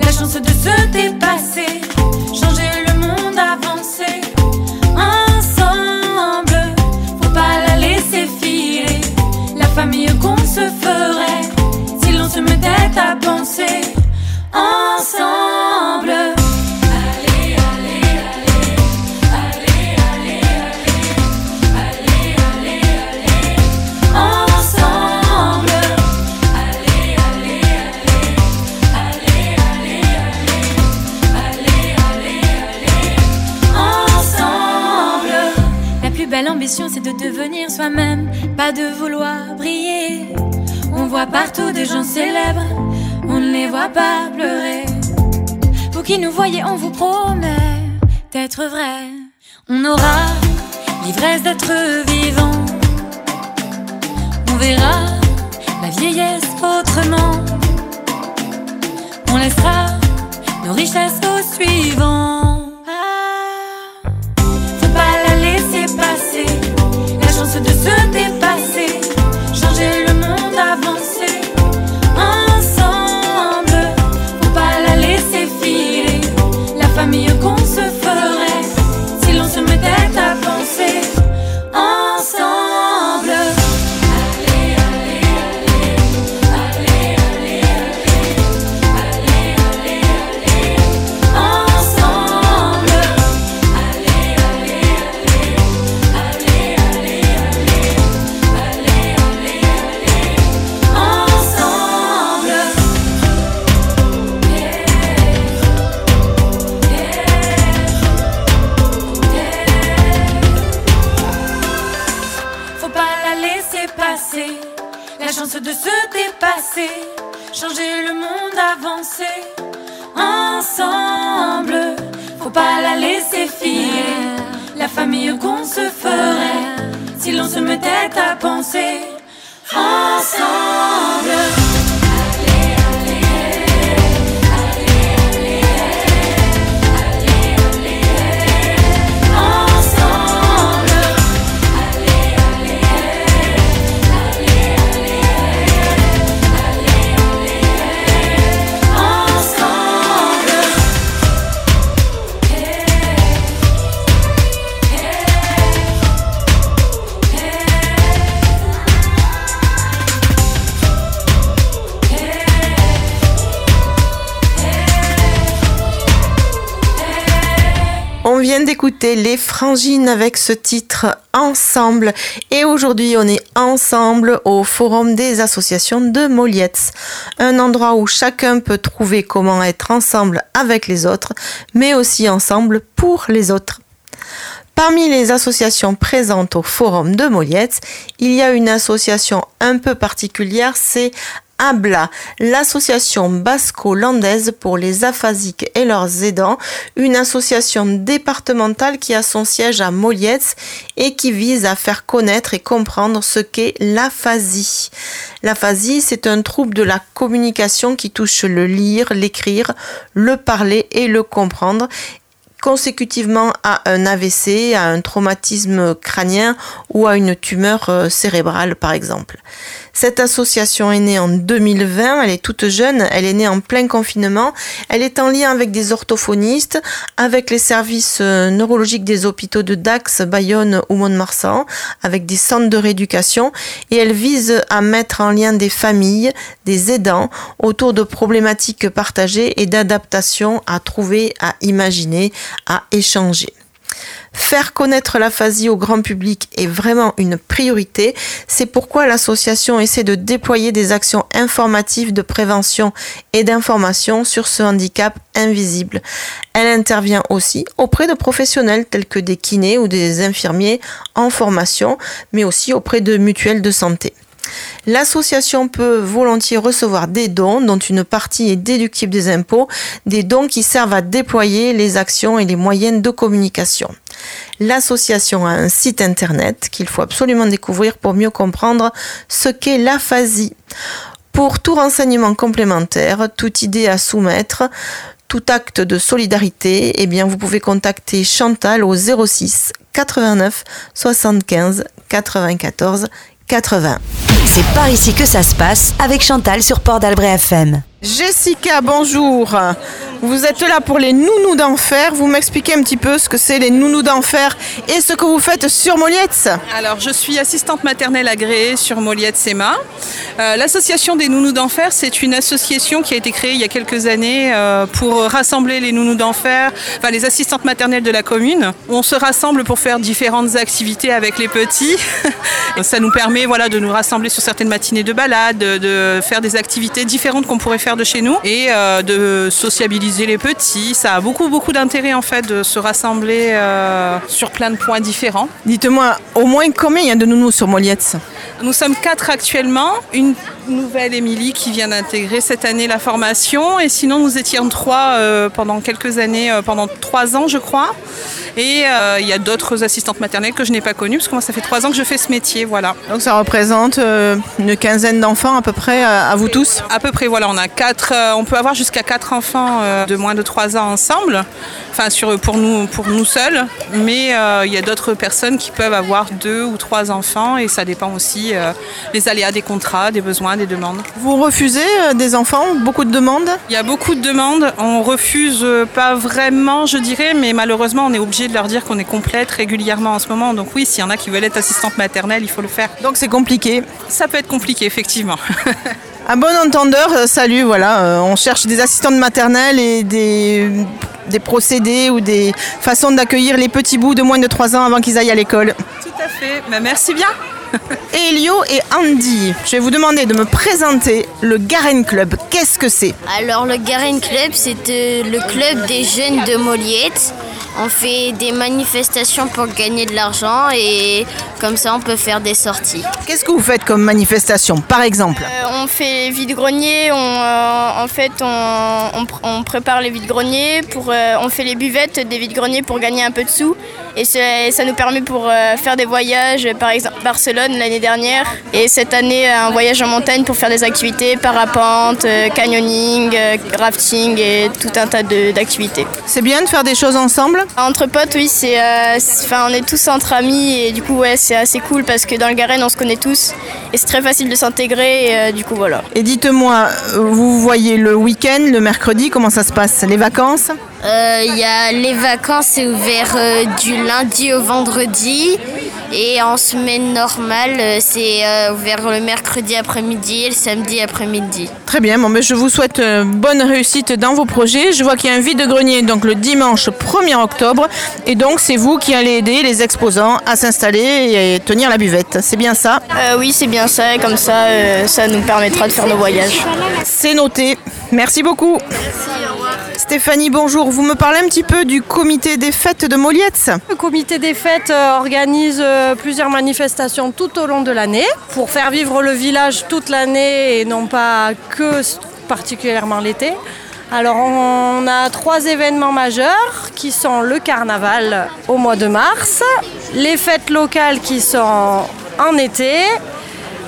La 0.00 0.12
chance 0.12 0.34
de 0.34 0.48
se 0.48 0.86
dépasser. 0.92 1.25
De 38.72 38.92
vouloir 38.98 39.54
briller. 39.56 40.26
On 40.92 41.06
voit 41.06 41.26
partout 41.26 41.70
des 41.70 41.84
gens 41.84 42.02
célèbres, 42.02 42.66
on 43.28 43.38
ne 43.38 43.52
les 43.52 43.68
voit 43.68 43.88
pas 43.88 44.28
pleurer. 44.34 44.84
Vous 45.92 46.02
qui 46.02 46.18
nous 46.18 46.32
voyez, 46.32 46.64
on 46.64 46.74
vous 46.74 46.90
promet 46.90 47.82
d'être 48.32 48.64
vrai. 48.64 49.06
On 49.68 49.84
aura 49.84 50.18
l'ivresse 51.04 51.42
d'être 51.42 51.72
vivant. 52.10 52.64
On 54.50 54.56
verra 54.56 54.96
la 55.82 55.88
vieillesse 55.90 56.50
autrement. 56.58 57.32
On 59.30 59.36
laissera 59.36 59.86
nos 60.64 60.72
richesses 60.72 61.20
aux 61.24 61.54
suivants. 61.54 62.45
De 67.60 67.68
se 67.68 68.06
dépasser. 68.10 68.75
Les 169.02 169.36
Frangines 169.36 170.08
avec 170.08 170.36
ce 170.36 170.52
titre 170.52 171.18
Ensemble. 171.32 172.14
Et 172.50 172.64
aujourd'hui, 172.64 173.16
on 173.18 173.28
est 173.28 173.44
ensemble 173.54 174.40
au 174.44 174.64
Forum 174.64 175.14
des 175.14 175.40
associations 175.40 176.00
de 176.00 176.26
Molietz. 176.26 176.92
Un 177.38 177.58
endroit 177.58 177.94
où 177.94 178.06
chacun 178.06 178.60
peut 178.60 178.78
trouver 178.78 179.22
comment 179.22 179.62
être 179.62 179.90
ensemble 179.90 180.42
avec 180.54 180.86
les 180.86 181.04
autres, 181.04 181.34
mais 181.74 181.94
aussi 181.94 182.28
ensemble 182.28 182.80
pour 182.80 183.26
les 183.28 183.50
autres. 183.50 183.80
Parmi 184.74 185.08
les 185.08 185.30
associations 185.30 185.94
présentes 185.94 186.56
au 186.56 186.62
Forum 186.62 187.16
de 187.16 187.26
Molietz, 187.28 187.80
il 188.18 188.32
y 188.32 188.42
a 188.42 188.52
une 188.52 188.68
association 188.68 189.42
un 189.60 189.78
peu 189.78 189.94
particulière, 189.94 190.74
c'est 190.76 191.12
ABLA, 191.58 192.10
l'association 192.38 193.30
basco-landaise 193.30 194.52
pour 194.58 194.76
les 194.76 195.04
aphasiques 195.04 195.70
et 195.74 195.84
leurs 195.84 196.22
aidants, 196.22 196.58
une 196.96 197.16
association 197.16 197.86
départementale 197.86 198.98
qui 198.98 199.14
a 199.14 199.22
son 199.22 199.44
siège 199.44 199.80
à 199.80 199.90
Molietz 199.90 200.54
et 200.96 201.14
qui 201.14 201.32
vise 201.32 201.64
à 201.64 201.74
faire 201.76 202.06
connaître 202.06 202.54
et 202.54 202.58
comprendre 202.58 203.22
ce 203.22 203.40
qu'est 203.40 203.74
l'aphasie. 203.80 204.90
L'aphasie, 205.42 206.00
c'est 206.00 206.26
un 206.26 206.42
trouble 206.42 206.74
de 206.74 206.82
la 206.82 207.00
communication 207.14 207.96
qui 207.96 208.10
touche 208.10 208.44
le 208.44 208.66
lire, 208.66 209.12
l'écrire, 209.12 209.72
le 210.14 210.36
parler 210.36 210.86
et 210.90 211.08
le 211.08 211.22
comprendre 211.22 211.88
consécutivement 212.66 213.52
à 213.62 213.88
un 213.88 214.06
AVC, 214.06 214.74
à 214.74 214.86
un 214.86 215.00
traumatisme 215.00 215.94
crânien 215.94 216.56
ou 216.92 217.06
à 217.06 217.16
une 217.16 217.36
tumeur 217.36 217.88
euh, 217.88 218.08
cérébrale 218.08 218.74
par 218.74 218.92
exemple. 218.92 219.38
Cette 219.98 220.20
association 220.20 220.92
est 220.92 221.00
née 221.00 221.18
en 221.18 221.26
2020, 221.26 222.20
elle 222.22 222.28
est 222.28 222.42
toute 222.42 222.68
jeune, 222.68 223.08
elle 223.12 223.24
est 223.24 223.32
née 223.32 223.48
en 223.48 223.60
plein 223.60 223.88
confinement, 223.88 224.52
elle 224.90 225.00
est 225.00 225.18
en 225.18 225.30
lien 225.30 225.50
avec 225.50 225.70
des 225.70 225.90
orthophonistes, 225.90 226.82
avec 227.16 227.48
les 227.48 227.58
services 227.58 228.18
euh, 228.20 228.50
neurologiques 228.50 229.04
des 229.04 229.24
hôpitaux 229.24 229.62
de 229.62 229.74
Dax, 229.74 230.20
Bayonne 230.20 230.82
ou 230.90 230.96
Mont-de-Marsan, 230.96 231.64
avec 232.02 232.26
des 232.26 232.36
centres 232.36 232.68
de 232.68 232.76
rééducation 232.76 233.52
et 233.90 233.96
elle 233.96 234.12
vise 234.12 234.62
à 234.68 234.82
mettre 234.82 235.22
en 235.22 235.30
lien 235.30 235.54
des 235.54 235.70
familles, 235.70 236.30
des 236.66 236.92
aidants 236.92 237.30
autour 237.58 237.94
de 237.94 238.02
problématiques 238.02 238.90
partagées 238.90 239.62
et 239.62 239.64
d'adaptation 239.64 240.62
à 240.66 240.78
trouver, 240.78 241.32
à 241.40 241.54
imaginer, 241.62 242.34
à 242.66 242.82
échanger. 242.92 243.55
Faire 244.36 244.74
connaître 244.74 245.18
l'aphasie 245.18 245.68
au 245.68 245.76
grand 245.76 246.02
public 246.02 246.48
est 246.56 246.68
vraiment 246.68 247.14
une 247.16 247.36
priorité. 247.36 248.14
C'est 248.46 248.66
pourquoi 248.66 249.06
l'association 249.06 249.80
essaie 249.80 250.04
de 250.04 250.14
déployer 250.14 250.70
des 250.70 250.92
actions 250.92 251.24
informatives 251.34 252.12
de 252.12 252.22
prévention 252.22 252.92
et 253.32 253.42
d'information 253.42 254.24
sur 254.24 254.46
ce 254.46 254.62
handicap 254.62 255.18
invisible. 255.34 256.00
Elle 256.52 256.68
intervient 256.78 257.22
aussi 257.28 257.64
auprès 257.76 258.06
de 258.06 258.14
professionnels 258.14 258.84
tels 258.84 259.06
que 259.06 259.18
des 259.18 259.36
kinés 259.36 259.78
ou 259.78 259.88
des 259.88 260.24
infirmiers 260.24 260.80
en 261.16 261.30
formation, 261.30 261.98
mais 262.32 262.44
aussi 262.44 262.72
auprès 262.72 263.00
de 263.00 263.16
mutuelles 263.16 263.62
de 263.62 263.70
santé. 263.72 264.12
L'association 264.86 265.66
peut 265.66 265.98
volontiers 265.98 266.56
recevoir 266.56 267.08
des 267.08 267.28
dons 267.28 267.60
dont 267.60 267.78
une 267.78 268.04
partie 268.04 268.50
est 268.50 268.56
déductible 268.56 269.12
des 269.12 269.28
impôts, 269.28 269.66
des 270.04 270.22
dons 270.22 270.46
qui 270.46 270.62
servent 270.62 270.94
à 270.94 271.00
déployer 271.00 271.72
les 271.72 271.96
actions 271.96 272.38
et 272.38 272.44
les 272.44 272.54
moyens 272.54 273.02
de 273.02 273.10
communication. 273.10 273.88
L'association 274.60 275.46
a 275.46 275.50
un 275.50 275.68
site 275.68 276.00
internet 276.00 276.68
qu'il 276.70 276.88
faut 276.88 277.02
absolument 277.02 277.46
découvrir 277.46 277.98
pour 277.98 278.14
mieux 278.14 278.30
comprendre 278.30 278.92
ce 279.28 279.48
qu'est 279.48 279.78
l'aphasie. 279.78 280.54
Pour 281.32 281.60
tout 281.60 281.74
renseignement 281.74 282.34
complémentaire, 282.34 283.28
toute 283.36 283.62
idée 283.62 283.88
à 283.88 283.98
soumettre, 283.98 284.64
tout 285.28 285.42
acte 285.48 285.80
de 285.80 285.98
solidarité, 285.98 286.92
eh 287.02 287.06
bien 287.06 287.26
vous 287.26 287.36
pouvez 287.36 287.60
contacter 287.60 288.24
Chantal 288.24 288.84
au 288.84 288.94
06 288.94 289.72
89 289.92 290.64
75 290.94 291.84
94 292.08 293.08
80. 293.48 293.98
C'est 294.46 294.74
par 294.74 294.88
ici 294.88 295.12
que 295.12 295.26
ça 295.26 295.42
se 295.42 295.54
passe 295.54 295.94
avec 295.98 296.22
Chantal 296.22 296.62
sur 296.62 296.80
Port 296.80 297.00
d'Albret 297.00 297.34
FM. 297.34 297.82
Jessica, 298.06 298.80
bonjour. 298.82 299.56
Vous 300.22 300.46
êtes 300.46 300.60
là 300.60 300.80
pour 300.80 300.98
les 300.98 301.12
nounous 301.12 301.56
d'enfer. 301.56 302.14
Vous 302.14 302.26
m'expliquez 302.28 302.74
un 302.74 302.82
petit 302.82 302.96
peu 302.96 303.18
ce 303.18 303.28
que 303.28 303.36
c'est 303.36 303.58
les 303.58 303.70
nounous 303.70 304.02
d'enfer 304.02 304.56
et 304.88 305.00
ce 305.00 305.12
que 305.12 305.24
vous 305.24 305.40
faites 305.40 305.68
sur 305.68 305.98
Molietz 305.98 306.48
Alors, 306.74 307.00
je 307.00 307.10
suis 307.10 307.38
assistante 307.38 307.82
maternelle 307.82 308.28
agréée 308.28 308.76
sur 308.76 309.00
Molietz 309.00 309.44
EMA. 309.48 309.74
Euh, 310.38 310.56
L'association 310.56 311.16
des 311.16 311.28
nounous 311.28 311.52
d'enfer, 311.52 311.88
c'est 311.90 312.22
une 312.22 312.32
association 312.34 313.02
qui 313.02 313.14
a 313.14 313.16
été 313.16 313.32
créée 313.32 313.52
il 313.52 313.60
y 313.60 313.64
a 313.64 313.68
quelques 313.68 314.06
années 314.06 314.54
euh, 314.54 314.86
pour 314.86 315.24
rassembler 315.24 315.80
les 315.80 315.90
nounous 315.92 316.14
d'enfer, 316.14 316.72
enfin 316.98 317.10
les 317.10 317.24
assistantes 317.24 317.64
maternelles 317.64 318.04
de 318.04 318.10
la 318.12 318.22
commune. 318.22 318.72
On 318.88 319.02
se 319.02 319.16
rassemble 319.16 319.64
pour 319.64 319.80
faire 319.80 319.98
différentes 319.98 320.54
activités 320.54 321.12
avec 321.12 321.38
les 321.38 321.48
petits. 321.48 321.96
Ça 322.82 323.00
nous 323.00 323.10
permet 323.10 323.46
voilà, 323.46 323.68
de 323.68 323.78
nous 323.78 323.90
rassembler 323.90 324.28
sur 324.28 324.42
certaines 324.42 324.68
matinées 324.68 325.02
de 325.02 325.12
balade, 325.12 325.58
de, 325.58 325.78
de 325.78 326.20
faire 326.22 326.40
des 326.40 326.56
activités 326.56 327.04
différentes 327.04 327.46
qu'on 327.46 327.58
pourrait 327.58 327.78
faire 327.78 327.95
de 327.96 328.04
chez 328.04 328.22
nous 328.22 328.36
et 328.44 328.66
euh, 328.70 329.02
de 329.02 329.48
sociabiliser 329.50 330.26
les 330.26 330.38
petits. 330.38 330.94
Ça 330.94 331.14
a 331.14 331.20
beaucoup 331.20 331.48
beaucoup 331.48 331.72
d'intérêt 331.72 332.14
en 332.14 332.22
fait 332.22 332.46
de 332.46 332.62
se 332.62 332.78
rassembler 332.78 333.50
euh, 333.52 334.18
sur 334.28 334.50
plein 334.50 334.70
de 334.70 334.76
points 334.76 335.00
différents. 335.00 335.48
Dites-moi, 335.64 336.16
au 336.34 336.46
moins 336.46 336.70
combien 336.70 337.02
il 337.02 337.08
y 337.08 337.10
a 337.10 337.16
de 337.16 337.26
nounous 337.26 337.50
sur 337.50 337.68
Molietz 337.68 338.16
Nous 338.62 338.72
sommes 338.72 338.94
quatre 338.94 339.30
actuellement. 339.30 339.92
Une 340.12 340.34
nouvelle 340.68 341.14
Émilie 341.14 341.52
qui 341.52 341.70
vient 341.70 341.88
d'intégrer 341.88 342.40
cette 342.40 342.64
année 342.64 342.86
la 342.88 342.98
formation 342.98 343.78
et 343.78 343.88
sinon 343.88 344.18
nous 344.18 344.36
étions 344.36 344.68
trois 344.68 345.14
euh, 345.14 345.48
pendant 345.48 345.80
quelques 345.80 346.18
années, 346.18 346.52
pendant 346.64 346.88
trois 346.88 347.36
ans 347.36 347.48
je 347.48 347.58
crois. 347.58 347.94
Et 348.56 348.84
il 349.20 349.26
y 349.26 349.32
a 349.34 349.38
d'autres 349.38 349.84
assistantes 349.84 350.18
maternelles 350.18 350.54
que 350.54 350.64
je 350.64 350.72
n'ai 350.72 350.80
pas 350.80 350.94
connues 350.94 351.18
parce 351.18 351.28
que 351.28 351.34
moi 351.34 351.42
ça 351.42 351.52
fait 351.52 351.60
trois 351.60 351.84
ans 351.84 351.90
que 351.90 351.96
je 351.96 352.02
fais 352.04 352.16
ce 352.16 352.30
métier, 352.30 352.64
voilà. 352.64 352.94
Donc 353.10 353.20
ça 353.20 353.38
représente 353.38 354.00
une 354.58 354.76
quinzaine 354.76 355.20
d'enfants 355.20 355.56
à 355.56 355.62
peu 355.62 355.72
près, 355.72 356.02
à 356.02 356.34
vous 356.36 356.48
tous? 356.48 356.82
À 356.90 357.00
peu 357.00 357.12
près, 357.12 357.26
voilà, 357.26 357.48
on 357.48 357.56
a 357.56 357.68
quatre, 357.76 358.12
euh, 358.12 358.32
on 358.34 358.44
peut 358.44 358.56
avoir 358.56 358.74
jusqu'à 358.74 359.02
quatre 359.02 359.32
enfants 359.32 359.80
euh, 359.82 360.06
de 360.06 360.16
moins 360.16 360.34
de 360.34 360.42
trois 360.42 360.76
ans 360.76 360.90
ensemble, 360.90 361.44
enfin 361.90 362.10
sur, 362.10 362.40
pour, 362.40 362.56
nous, 362.56 362.86
pour 362.86 363.06
nous 363.06 363.24
seuls, 363.24 363.66
mais 363.92 364.34
euh, 364.34 364.64
il 364.66 364.72
y 364.72 364.78
a 364.78 364.82
d'autres 364.82 365.14
personnes 365.14 365.58
qui 365.58 365.70
peuvent 365.70 365.92
avoir 365.92 366.26
deux 366.32 366.64
ou 366.64 366.76
trois 366.78 367.10
enfants 367.10 367.58
et 367.58 367.68
ça 367.68 367.84
dépend 367.84 368.12
aussi 368.14 368.54
des 369.12 369.28
aléas 369.28 369.52
des 369.52 369.62
contrats, 369.62 370.10
des 370.10 370.22
besoins, 370.22 370.56
des 370.56 370.66
demandes. 370.66 371.02
Vous 371.18 371.36
refusez 371.36 371.84
des 372.14 372.34
enfants? 372.34 372.74
Beaucoup 372.76 373.04
de 373.04 373.10
demandes? 373.10 373.50
Il 373.68 373.74
y 373.74 373.76
a 373.76 373.82
beaucoup 373.82 374.14
de 374.14 374.22
demandes, 374.22 374.72
on 374.78 375.02
refuse 375.02 375.64
pas 375.94 376.14
vraiment, 376.14 376.86
je 376.86 376.96
dirais, 376.96 377.34
mais 377.34 377.52
malheureusement 377.52 378.06
on 378.06 378.14
est 378.14 378.18
obligé 378.18 378.48
de 378.48 378.54
leur 378.54 378.66
dire 378.66 378.84
qu'on 378.84 378.98
est 378.98 379.04
complète 379.04 379.50
régulièrement 379.50 380.14
en 380.14 380.18
ce 380.18 380.28
moment. 380.28 380.54
Donc 380.54 380.68
oui, 380.74 380.86
s'il 380.86 381.00
y 381.00 381.02
en 381.02 381.10
a 381.10 381.18
qui 381.18 381.28
veulent 381.28 381.44
être 381.44 381.58
assistante 381.58 381.98
maternelle, 381.98 382.42
il 382.42 382.50
faut 382.50 382.62
le 382.62 382.68
faire. 382.68 382.88
Donc 383.02 383.16
c'est 383.16 383.28
compliqué 383.28 383.82
Ça 384.08 384.28
peut 384.28 384.38
être 384.38 384.48
compliqué, 384.48 384.86
effectivement. 384.86 385.36
Un 386.28 386.36
bon 386.36 386.48
entendeur, 386.64 387.12
euh, 387.12 387.26
salut, 387.28 387.62
voilà, 387.62 388.00
euh, 388.00 388.18
on 388.18 388.34
cherche 388.34 388.66
des 388.66 388.80
assistantes 388.80 389.14
maternelles 389.14 389.78
et 389.78 390.02
des, 390.02 390.68
des 391.28 391.38
procédés 391.38 392.10
ou 392.10 392.20
des 392.20 392.52
façons 392.80 393.12
d'accueillir 393.12 393.56
les 393.56 393.68
petits 393.68 393.96
bouts 393.96 394.16
de 394.16 394.22
moins 394.22 394.40
de 394.40 394.48
3 394.48 394.74
ans 394.74 394.84
avant 394.84 395.00
qu'ils 395.00 395.18
aillent 395.18 395.30
à 395.30 395.36
l'école. 395.36 395.74
Tout 396.02 396.08
à 396.18 396.28
fait, 396.28 396.64
bah, 396.68 396.80
merci 396.80 397.14
bien. 397.14 397.28
Elio 398.12 398.54
et 398.64 398.80
Andy, 398.92 399.54
je 399.66 399.70
vais 399.70 399.78
vous 399.78 399.92
demander 399.92 400.26
de 400.26 400.34
me 400.34 400.44
présenter 400.44 401.28
le 401.42 401.58
Garen 401.58 402.04
Club. 402.04 402.34
Qu'est-ce 402.50 402.76
que 402.76 402.88
c'est? 402.88 403.14
Alors 403.38 403.64
le 403.64 403.76
Garen 403.76 404.20
Club, 404.20 404.50
c'est 404.52 404.88
euh, 404.88 405.22
le 405.22 405.38
club 405.48 405.86
des 405.86 406.02
jeunes 406.02 406.44
de 406.44 406.56
Moliette. 406.56 407.34
On 407.78 407.88
fait 407.88 408.32
des 408.32 408.52
manifestations 408.52 409.48
pour 409.48 409.66
gagner 409.66 410.06
de 410.06 410.14
l'argent 410.14 410.68
et 410.74 411.26
comme 411.60 411.76
ça 411.76 411.94
on 411.94 412.00
peut 412.00 412.16
faire 412.16 412.40
des 412.40 412.54
sorties. 412.54 413.02
Qu'est-ce 413.26 413.44
que 413.44 413.52
vous 413.52 413.60
faites 413.60 413.84
comme 413.84 414.02
manifestation, 414.02 414.76
par 414.80 415.02
exemple? 415.02 415.42
Euh, 415.44 415.82
on 415.82 415.86
fait 415.86 416.30
vide-grenier, 416.30 417.12
on, 417.12 417.16
euh, 417.16 418.02
en 418.04 418.08
fait 418.08 418.32
on, 418.40 419.10
on 419.14 419.24
pr- 419.24 419.40
on 419.42 419.62
prépare 419.62 420.00
les 420.00 420.08
vide-greniers, 420.10 420.82
pour, 420.90 421.10
euh, 421.10 421.34
on 421.40 421.48
fait 421.50 421.64
les 421.64 421.74
buvettes 421.74 422.26
des 422.26 422.38
vide-greniers 422.38 422.82
pour 422.82 422.98
gagner 422.98 423.22
un 423.24 423.30
peu 423.30 423.44
de 423.44 423.50
sous 423.50 423.76
et 424.18 424.24
ça 424.24 424.84
nous 424.86 424.94
permet 424.94 425.20
pour 425.20 425.46
euh, 425.46 425.76
faire 425.76 425.94
des 425.96 426.06
voyages, 426.06 426.66
par 426.80 426.88
exemple 426.88 427.16
Barcelone 427.22 427.76
l'année 427.76 428.00
dernière 428.00 428.46
et 428.72 428.88
cette 428.88 429.12
année 429.12 429.46
un 429.50 429.70
voyage 429.70 430.00
en 430.00 430.06
montagne 430.06 430.42
pour 430.44 430.56
faire 430.56 430.70
des 430.70 430.82
activités, 430.82 431.36
parapente, 431.36 432.24
euh, 432.24 432.48
canyoning, 432.48 433.34
euh, 433.36 433.56
rafting 433.78 434.38
et 434.38 434.70
tout 434.80 434.88
un 434.98 435.06
tas 435.06 435.22
de- 435.22 435.52
d'activités. 435.52 436.06
C'est 436.24 436.40
bien 436.40 436.62
de 436.62 436.66
faire 436.68 436.82
des 436.84 436.94
choses 436.94 437.16
ensemble? 437.16 437.65
Entre 437.76 438.06
potes, 438.06 438.34
oui, 438.34 438.48
c'est, 438.48 438.80
euh, 438.80 439.16
c'est- 439.18 439.44
enfin, 439.44 439.66
on 439.68 439.72
est 439.72 439.86
tous 439.86 440.08
entre 440.08 440.32
amis 440.32 440.80
et 440.80 440.92
du 440.92 441.02
coup, 441.02 441.18
ouais, 441.18 441.36
c'est 441.36 441.56
assez 441.56 441.78
cool 441.80 442.04
parce 442.04 442.24
que 442.24 442.34
dans 442.36 442.48
le 442.48 442.54
Garenne, 442.54 442.82
on 442.82 442.88
se 442.88 442.96
connaît 442.96 443.16
tous 443.16 443.52
et 443.92 443.98
c'est 443.98 444.06
très 444.06 444.22
facile 444.22 444.48
de 444.48 444.54
s'intégrer. 444.54 445.26
Et, 445.26 445.36
euh, 445.36 445.52
du 445.52 445.62
coup, 445.64 445.74
voilà. 445.74 446.02
Et 446.14 446.22
dites-moi, 446.22 446.88
vous 447.14 447.60
voyez 447.60 447.96
le 447.98 448.14
week-end, 448.16 448.60
le 448.60 448.80
mercredi, 448.80 449.28
comment 449.30 449.50
ça 449.50 449.62
se 449.62 449.72
passe? 449.72 450.02
Les 450.08 450.16
vacances? 450.16 450.70
Euh, 451.04 451.42
Il 451.44 451.56
y 451.58 451.64
a 451.64 451.92
les 451.92 452.14
vacances, 452.14 452.66
c'est 452.70 452.86
ouvert 452.86 453.34
euh, 453.36 453.64
du 453.82 454.02
lundi 454.04 454.52
au 454.54 454.62
vendredi 454.62 455.58
et 456.12 456.40
en 456.42 456.56
semaine 456.56 457.12
normale, 457.12 457.76
euh, 457.78 457.98
c'est 458.00 458.44
euh, 458.44 458.74
ouvert 458.74 459.08
le 459.08 459.20
mercredi 459.20 459.76
après-midi 459.76 460.44
et 460.44 460.48
le 460.48 460.54
samedi 460.54 461.00
après-midi. 461.00 461.68
Très 461.86 462.00
bien, 462.00 462.18
bon, 462.18 462.30
ben, 462.30 462.42
je 462.42 462.54
vous 462.54 462.68
souhaite 462.68 462.98
euh, 462.98 463.24
bonne 463.24 463.62
réussite 463.62 464.12
dans 464.12 464.34
vos 464.34 464.44
projets. 464.44 464.92
Je 464.92 465.02
vois 465.04 465.16
qu'il 465.16 465.30
y 465.30 465.32
a 465.32 465.36
un 465.36 465.40
vide-grenier 465.40 466.02
donc 466.02 466.24
le 466.24 466.34
dimanche 466.34 466.88
1er 466.88 467.36
octobre 467.36 467.88
et 468.26 468.34
donc 468.34 468.60
c'est 468.60 468.76
vous 468.76 468.98
qui 468.98 469.14
allez 469.14 469.32
aider 469.38 469.62
les 469.62 469.82
exposants 469.82 470.38
à 470.46 470.56
s'installer 470.56 471.54
et 471.56 471.60
tenir 471.60 471.90
la 471.90 471.98
buvette. 471.98 472.38
C'est 472.42 472.56
bien 472.56 472.74
ça? 472.74 473.00
Euh, 473.16 473.38
oui, 473.38 473.52
c'est 473.52 473.66
bien 473.66 473.86
ça 473.86 474.14
et 474.14 474.18
comme 474.18 474.36
ça, 474.36 474.64
euh, 474.64 475.06
ça 475.06 475.28
nous 475.28 475.40
permettra 475.42 475.88
de 475.88 475.92
faire 475.92 476.06
nos 476.06 476.16
voyages. 476.16 476.60
C'est 477.04 477.34
noté. 477.34 477.78
Merci 478.12 478.42
beaucoup. 478.42 478.78
Merci. 478.90 479.55
Stéphanie, 479.96 480.50
bonjour. 480.50 480.90
Vous 480.90 481.00
me 481.02 481.14
parlez 481.14 481.38
un 481.38 481.48
petit 481.48 481.62
peu 481.62 481.86
du 481.86 482.02
comité 482.02 482.58
des 482.58 482.70
fêtes 482.70 483.06
de 483.06 483.16
Molietz 483.16 483.70
Le 483.88 483.94
comité 483.94 484.38
des 484.38 484.52
fêtes 484.52 484.90
euh, 484.90 485.18
organise 485.18 485.80
euh, 485.82 486.14
plusieurs 486.14 486.50
manifestations 486.50 487.32
tout 487.32 487.58
au 487.58 487.66
long 487.66 487.80
de 487.80 487.90
l'année 487.90 488.26
pour 488.50 488.68
faire 488.68 488.90
vivre 488.90 489.22
le 489.22 489.30
village 489.30 489.88
toute 489.88 490.10
l'année 490.10 490.80
et 490.80 490.84
non 490.84 491.06
pas 491.06 491.52
que 491.70 492.02
particulièrement 492.46 493.20
l'été. 493.20 493.54
Alors 494.12 494.36
on 494.36 495.06
a 495.06 495.30
trois 495.30 495.64
événements 495.64 496.12
majeurs 496.12 496.90
qui 496.94 497.10
sont 497.10 497.40
le 497.40 497.58
carnaval 497.58 498.48
au 498.68 498.76
mois 498.76 498.96
de 498.96 499.06
mars, 499.06 499.62
les 500.12 500.36
fêtes 500.36 500.68
locales 500.68 501.20
qui 501.20 501.40
sont 501.40 502.02
en 502.38 502.58
été 502.58 502.92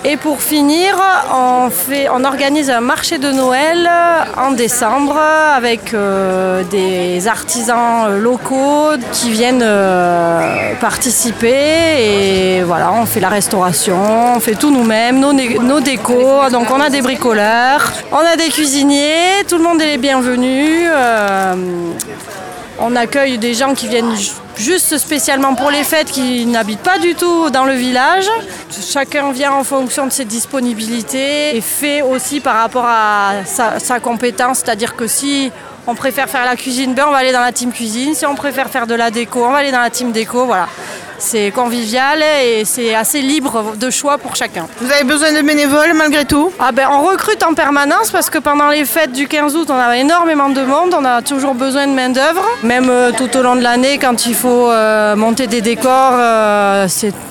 et 0.04 0.16
pour 0.16 0.40
finir, 0.40 0.96
on, 1.32 1.70
fait, 1.70 2.08
on 2.08 2.24
organise 2.24 2.70
un 2.70 2.80
marché 2.80 3.18
de 3.18 3.30
Noël 3.30 3.88
en 4.36 4.52
décembre 4.52 5.16
avec 5.18 5.92
euh, 5.92 6.62
des 6.64 7.26
artisans 7.26 8.16
locaux 8.18 8.92
qui 9.12 9.30
viennent 9.30 9.62
euh, 9.62 10.74
participer. 10.80 11.54
Et 11.98 12.62
voilà, 12.62 12.92
on 12.92 13.06
fait 13.06 13.20
la 13.20 13.28
restauration, 13.28 14.36
on 14.36 14.40
fait 14.40 14.54
tout 14.54 14.70
nous-mêmes, 14.70 15.18
nos, 15.18 15.32
nos 15.32 15.80
décos. 15.80 16.48
Donc 16.50 16.70
on 16.70 16.80
a 16.80 16.90
des 16.90 17.02
bricoleurs, 17.02 17.92
on 18.12 18.16
a 18.18 18.36
des 18.36 18.48
cuisiniers, 18.48 19.44
tout 19.48 19.58
le 19.58 19.64
monde 19.64 19.80
est 19.82 19.86
les 19.86 19.98
bienvenus. 19.98 20.88
Euh, 20.92 21.54
on 22.80 22.94
accueille 22.96 23.38
des 23.38 23.54
gens 23.54 23.74
qui 23.74 23.88
viennent 23.88 24.14
ju- 24.16 24.30
juste 24.56 24.98
spécialement 24.98 25.54
pour 25.54 25.70
les 25.70 25.84
fêtes, 25.84 26.10
qui 26.10 26.46
n'habitent 26.46 26.80
pas 26.82 26.98
du 26.98 27.14
tout 27.14 27.50
dans 27.50 27.64
le 27.64 27.74
village. 27.74 28.26
Chacun 28.92 29.32
vient 29.32 29.52
en 29.52 29.64
fonction 29.64 30.06
de 30.06 30.12
ses 30.12 30.24
disponibilités 30.24 31.56
et 31.56 31.60
fait 31.60 32.02
aussi 32.02 32.40
par 32.40 32.56
rapport 32.56 32.86
à 32.86 33.44
sa, 33.44 33.78
sa 33.78 34.00
compétence. 34.00 34.58
C'est-à-dire 34.64 34.94
que 34.96 35.06
si 35.06 35.50
on 35.86 35.94
préfère 35.94 36.28
faire 36.28 36.44
la 36.44 36.56
cuisine, 36.56 36.94
ben 36.94 37.04
on 37.08 37.12
va 37.12 37.18
aller 37.18 37.32
dans 37.32 37.40
la 37.40 37.52
team 37.52 37.72
cuisine. 37.72 38.14
Si 38.14 38.26
on 38.26 38.34
préfère 38.34 38.68
faire 38.68 38.86
de 38.86 38.94
la 38.94 39.10
déco, 39.10 39.44
on 39.44 39.50
va 39.50 39.58
aller 39.58 39.72
dans 39.72 39.80
la 39.80 39.90
team 39.90 40.12
déco. 40.12 40.44
Voilà. 40.44 40.68
C'est 41.18 41.50
convivial 41.50 42.22
et 42.22 42.64
c'est 42.64 42.94
assez 42.94 43.20
libre 43.20 43.74
de 43.76 43.90
choix 43.90 44.18
pour 44.18 44.36
chacun. 44.36 44.68
Vous 44.80 44.90
avez 44.90 45.02
besoin 45.02 45.32
de 45.32 45.42
bénévoles 45.42 45.92
malgré 45.94 46.24
tout 46.24 46.52
ah 46.60 46.70
ben, 46.70 46.88
On 46.92 47.02
recrute 47.02 47.42
en 47.42 47.54
permanence 47.54 48.12
parce 48.12 48.30
que 48.30 48.38
pendant 48.38 48.68
les 48.68 48.84
fêtes 48.84 49.12
du 49.12 49.26
15 49.26 49.56
août, 49.56 49.68
on 49.68 49.74
a 49.74 49.96
énormément 49.96 50.48
de 50.48 50.62
monde. 50.62 50.94
On 50.96 51.04
a 51.04 51.20
toujours 51.20 51.54
besoin 51.54 51.88
de 51.88 51.92
main-d'œuvre. 51.92 52.44
Même 52.62 52.88
euh, 52.88 53.10
tout 53.10 53.36
au 53.36 53.42
long 53.42 53.56
de 53.56 53.62
l'année, 53.62 53.98
quand 53.98 54.26
il 54.26 54.34
faut 54.34 54.70
euh, 54.70 55.16
monter 55.16 55.48
des 55.48 55.60
décors, 55.60 56.12
euh, 56.14 56.86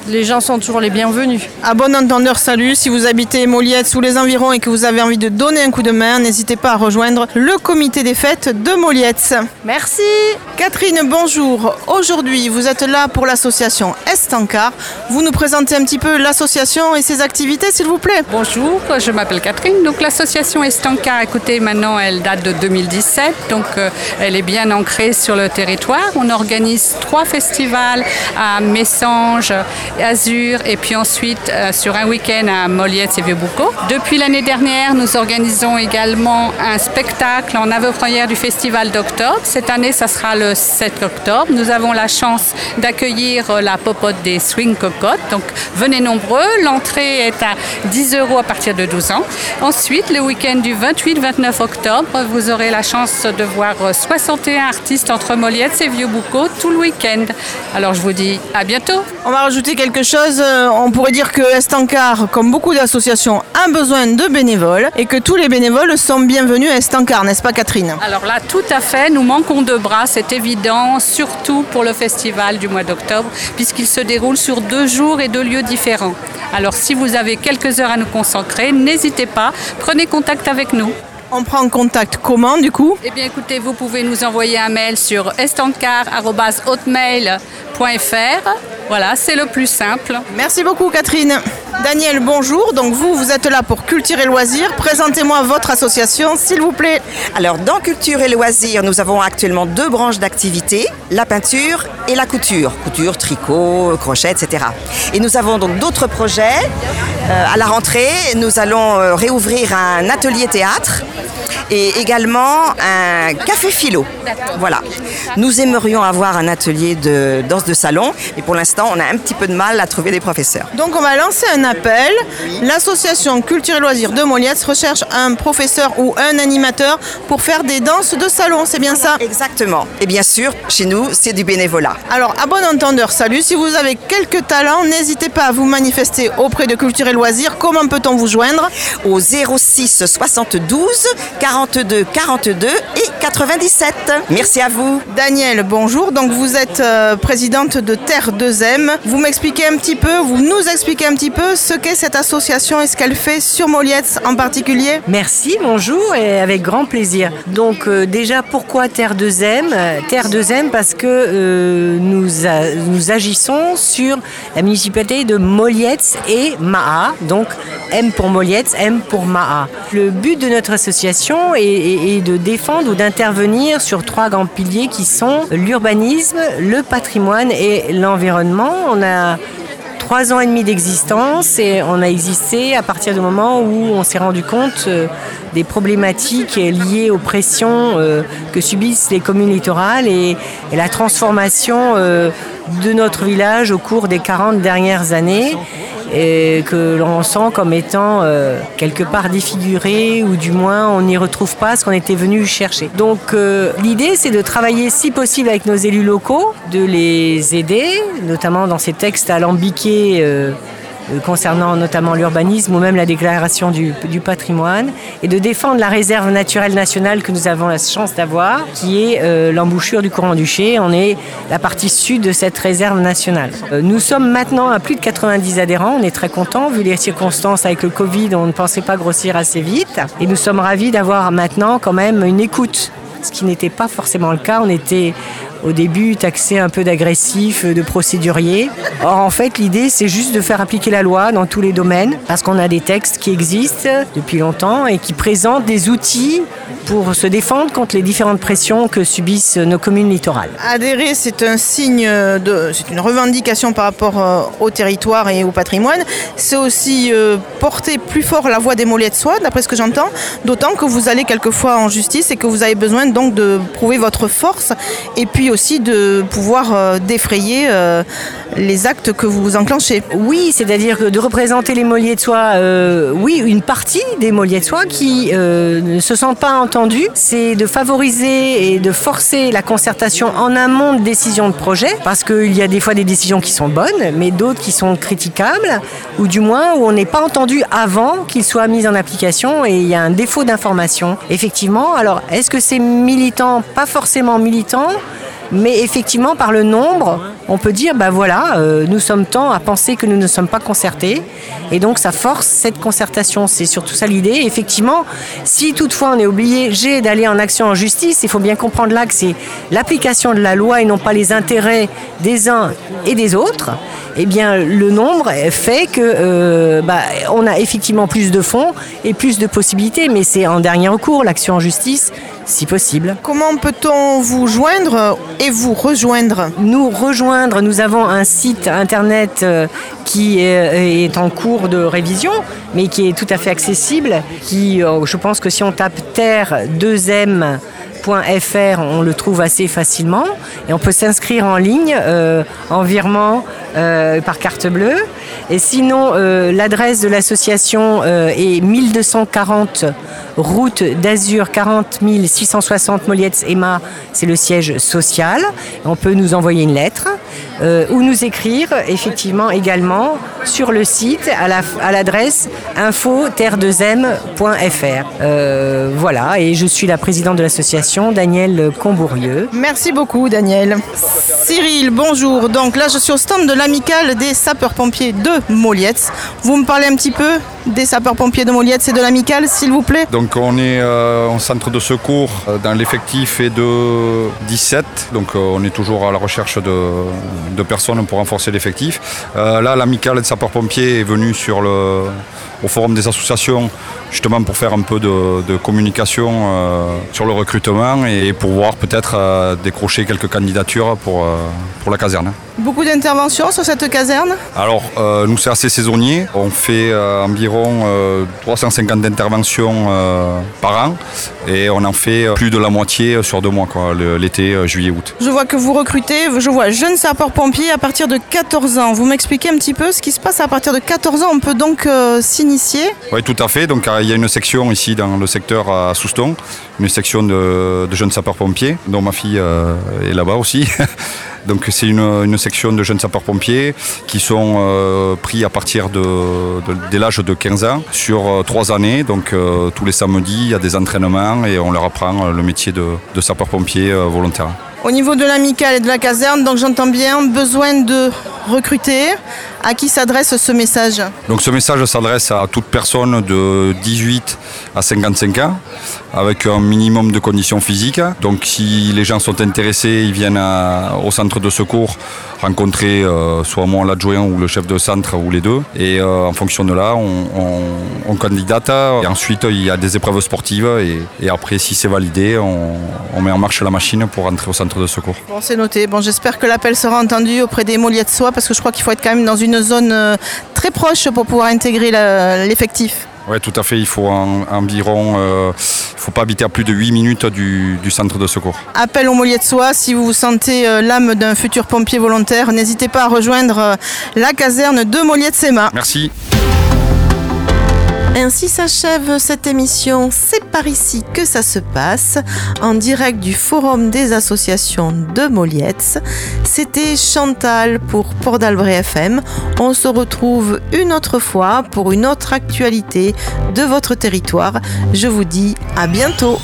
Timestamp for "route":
350.36-350.84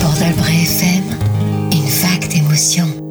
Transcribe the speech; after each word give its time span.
Port 0.00 0.14
d'Albret 0.18 0.62
FM, 0.62 1.04
une 1.72 1.90
vague 1.90 2.26
d'émotions. 2.30 3.05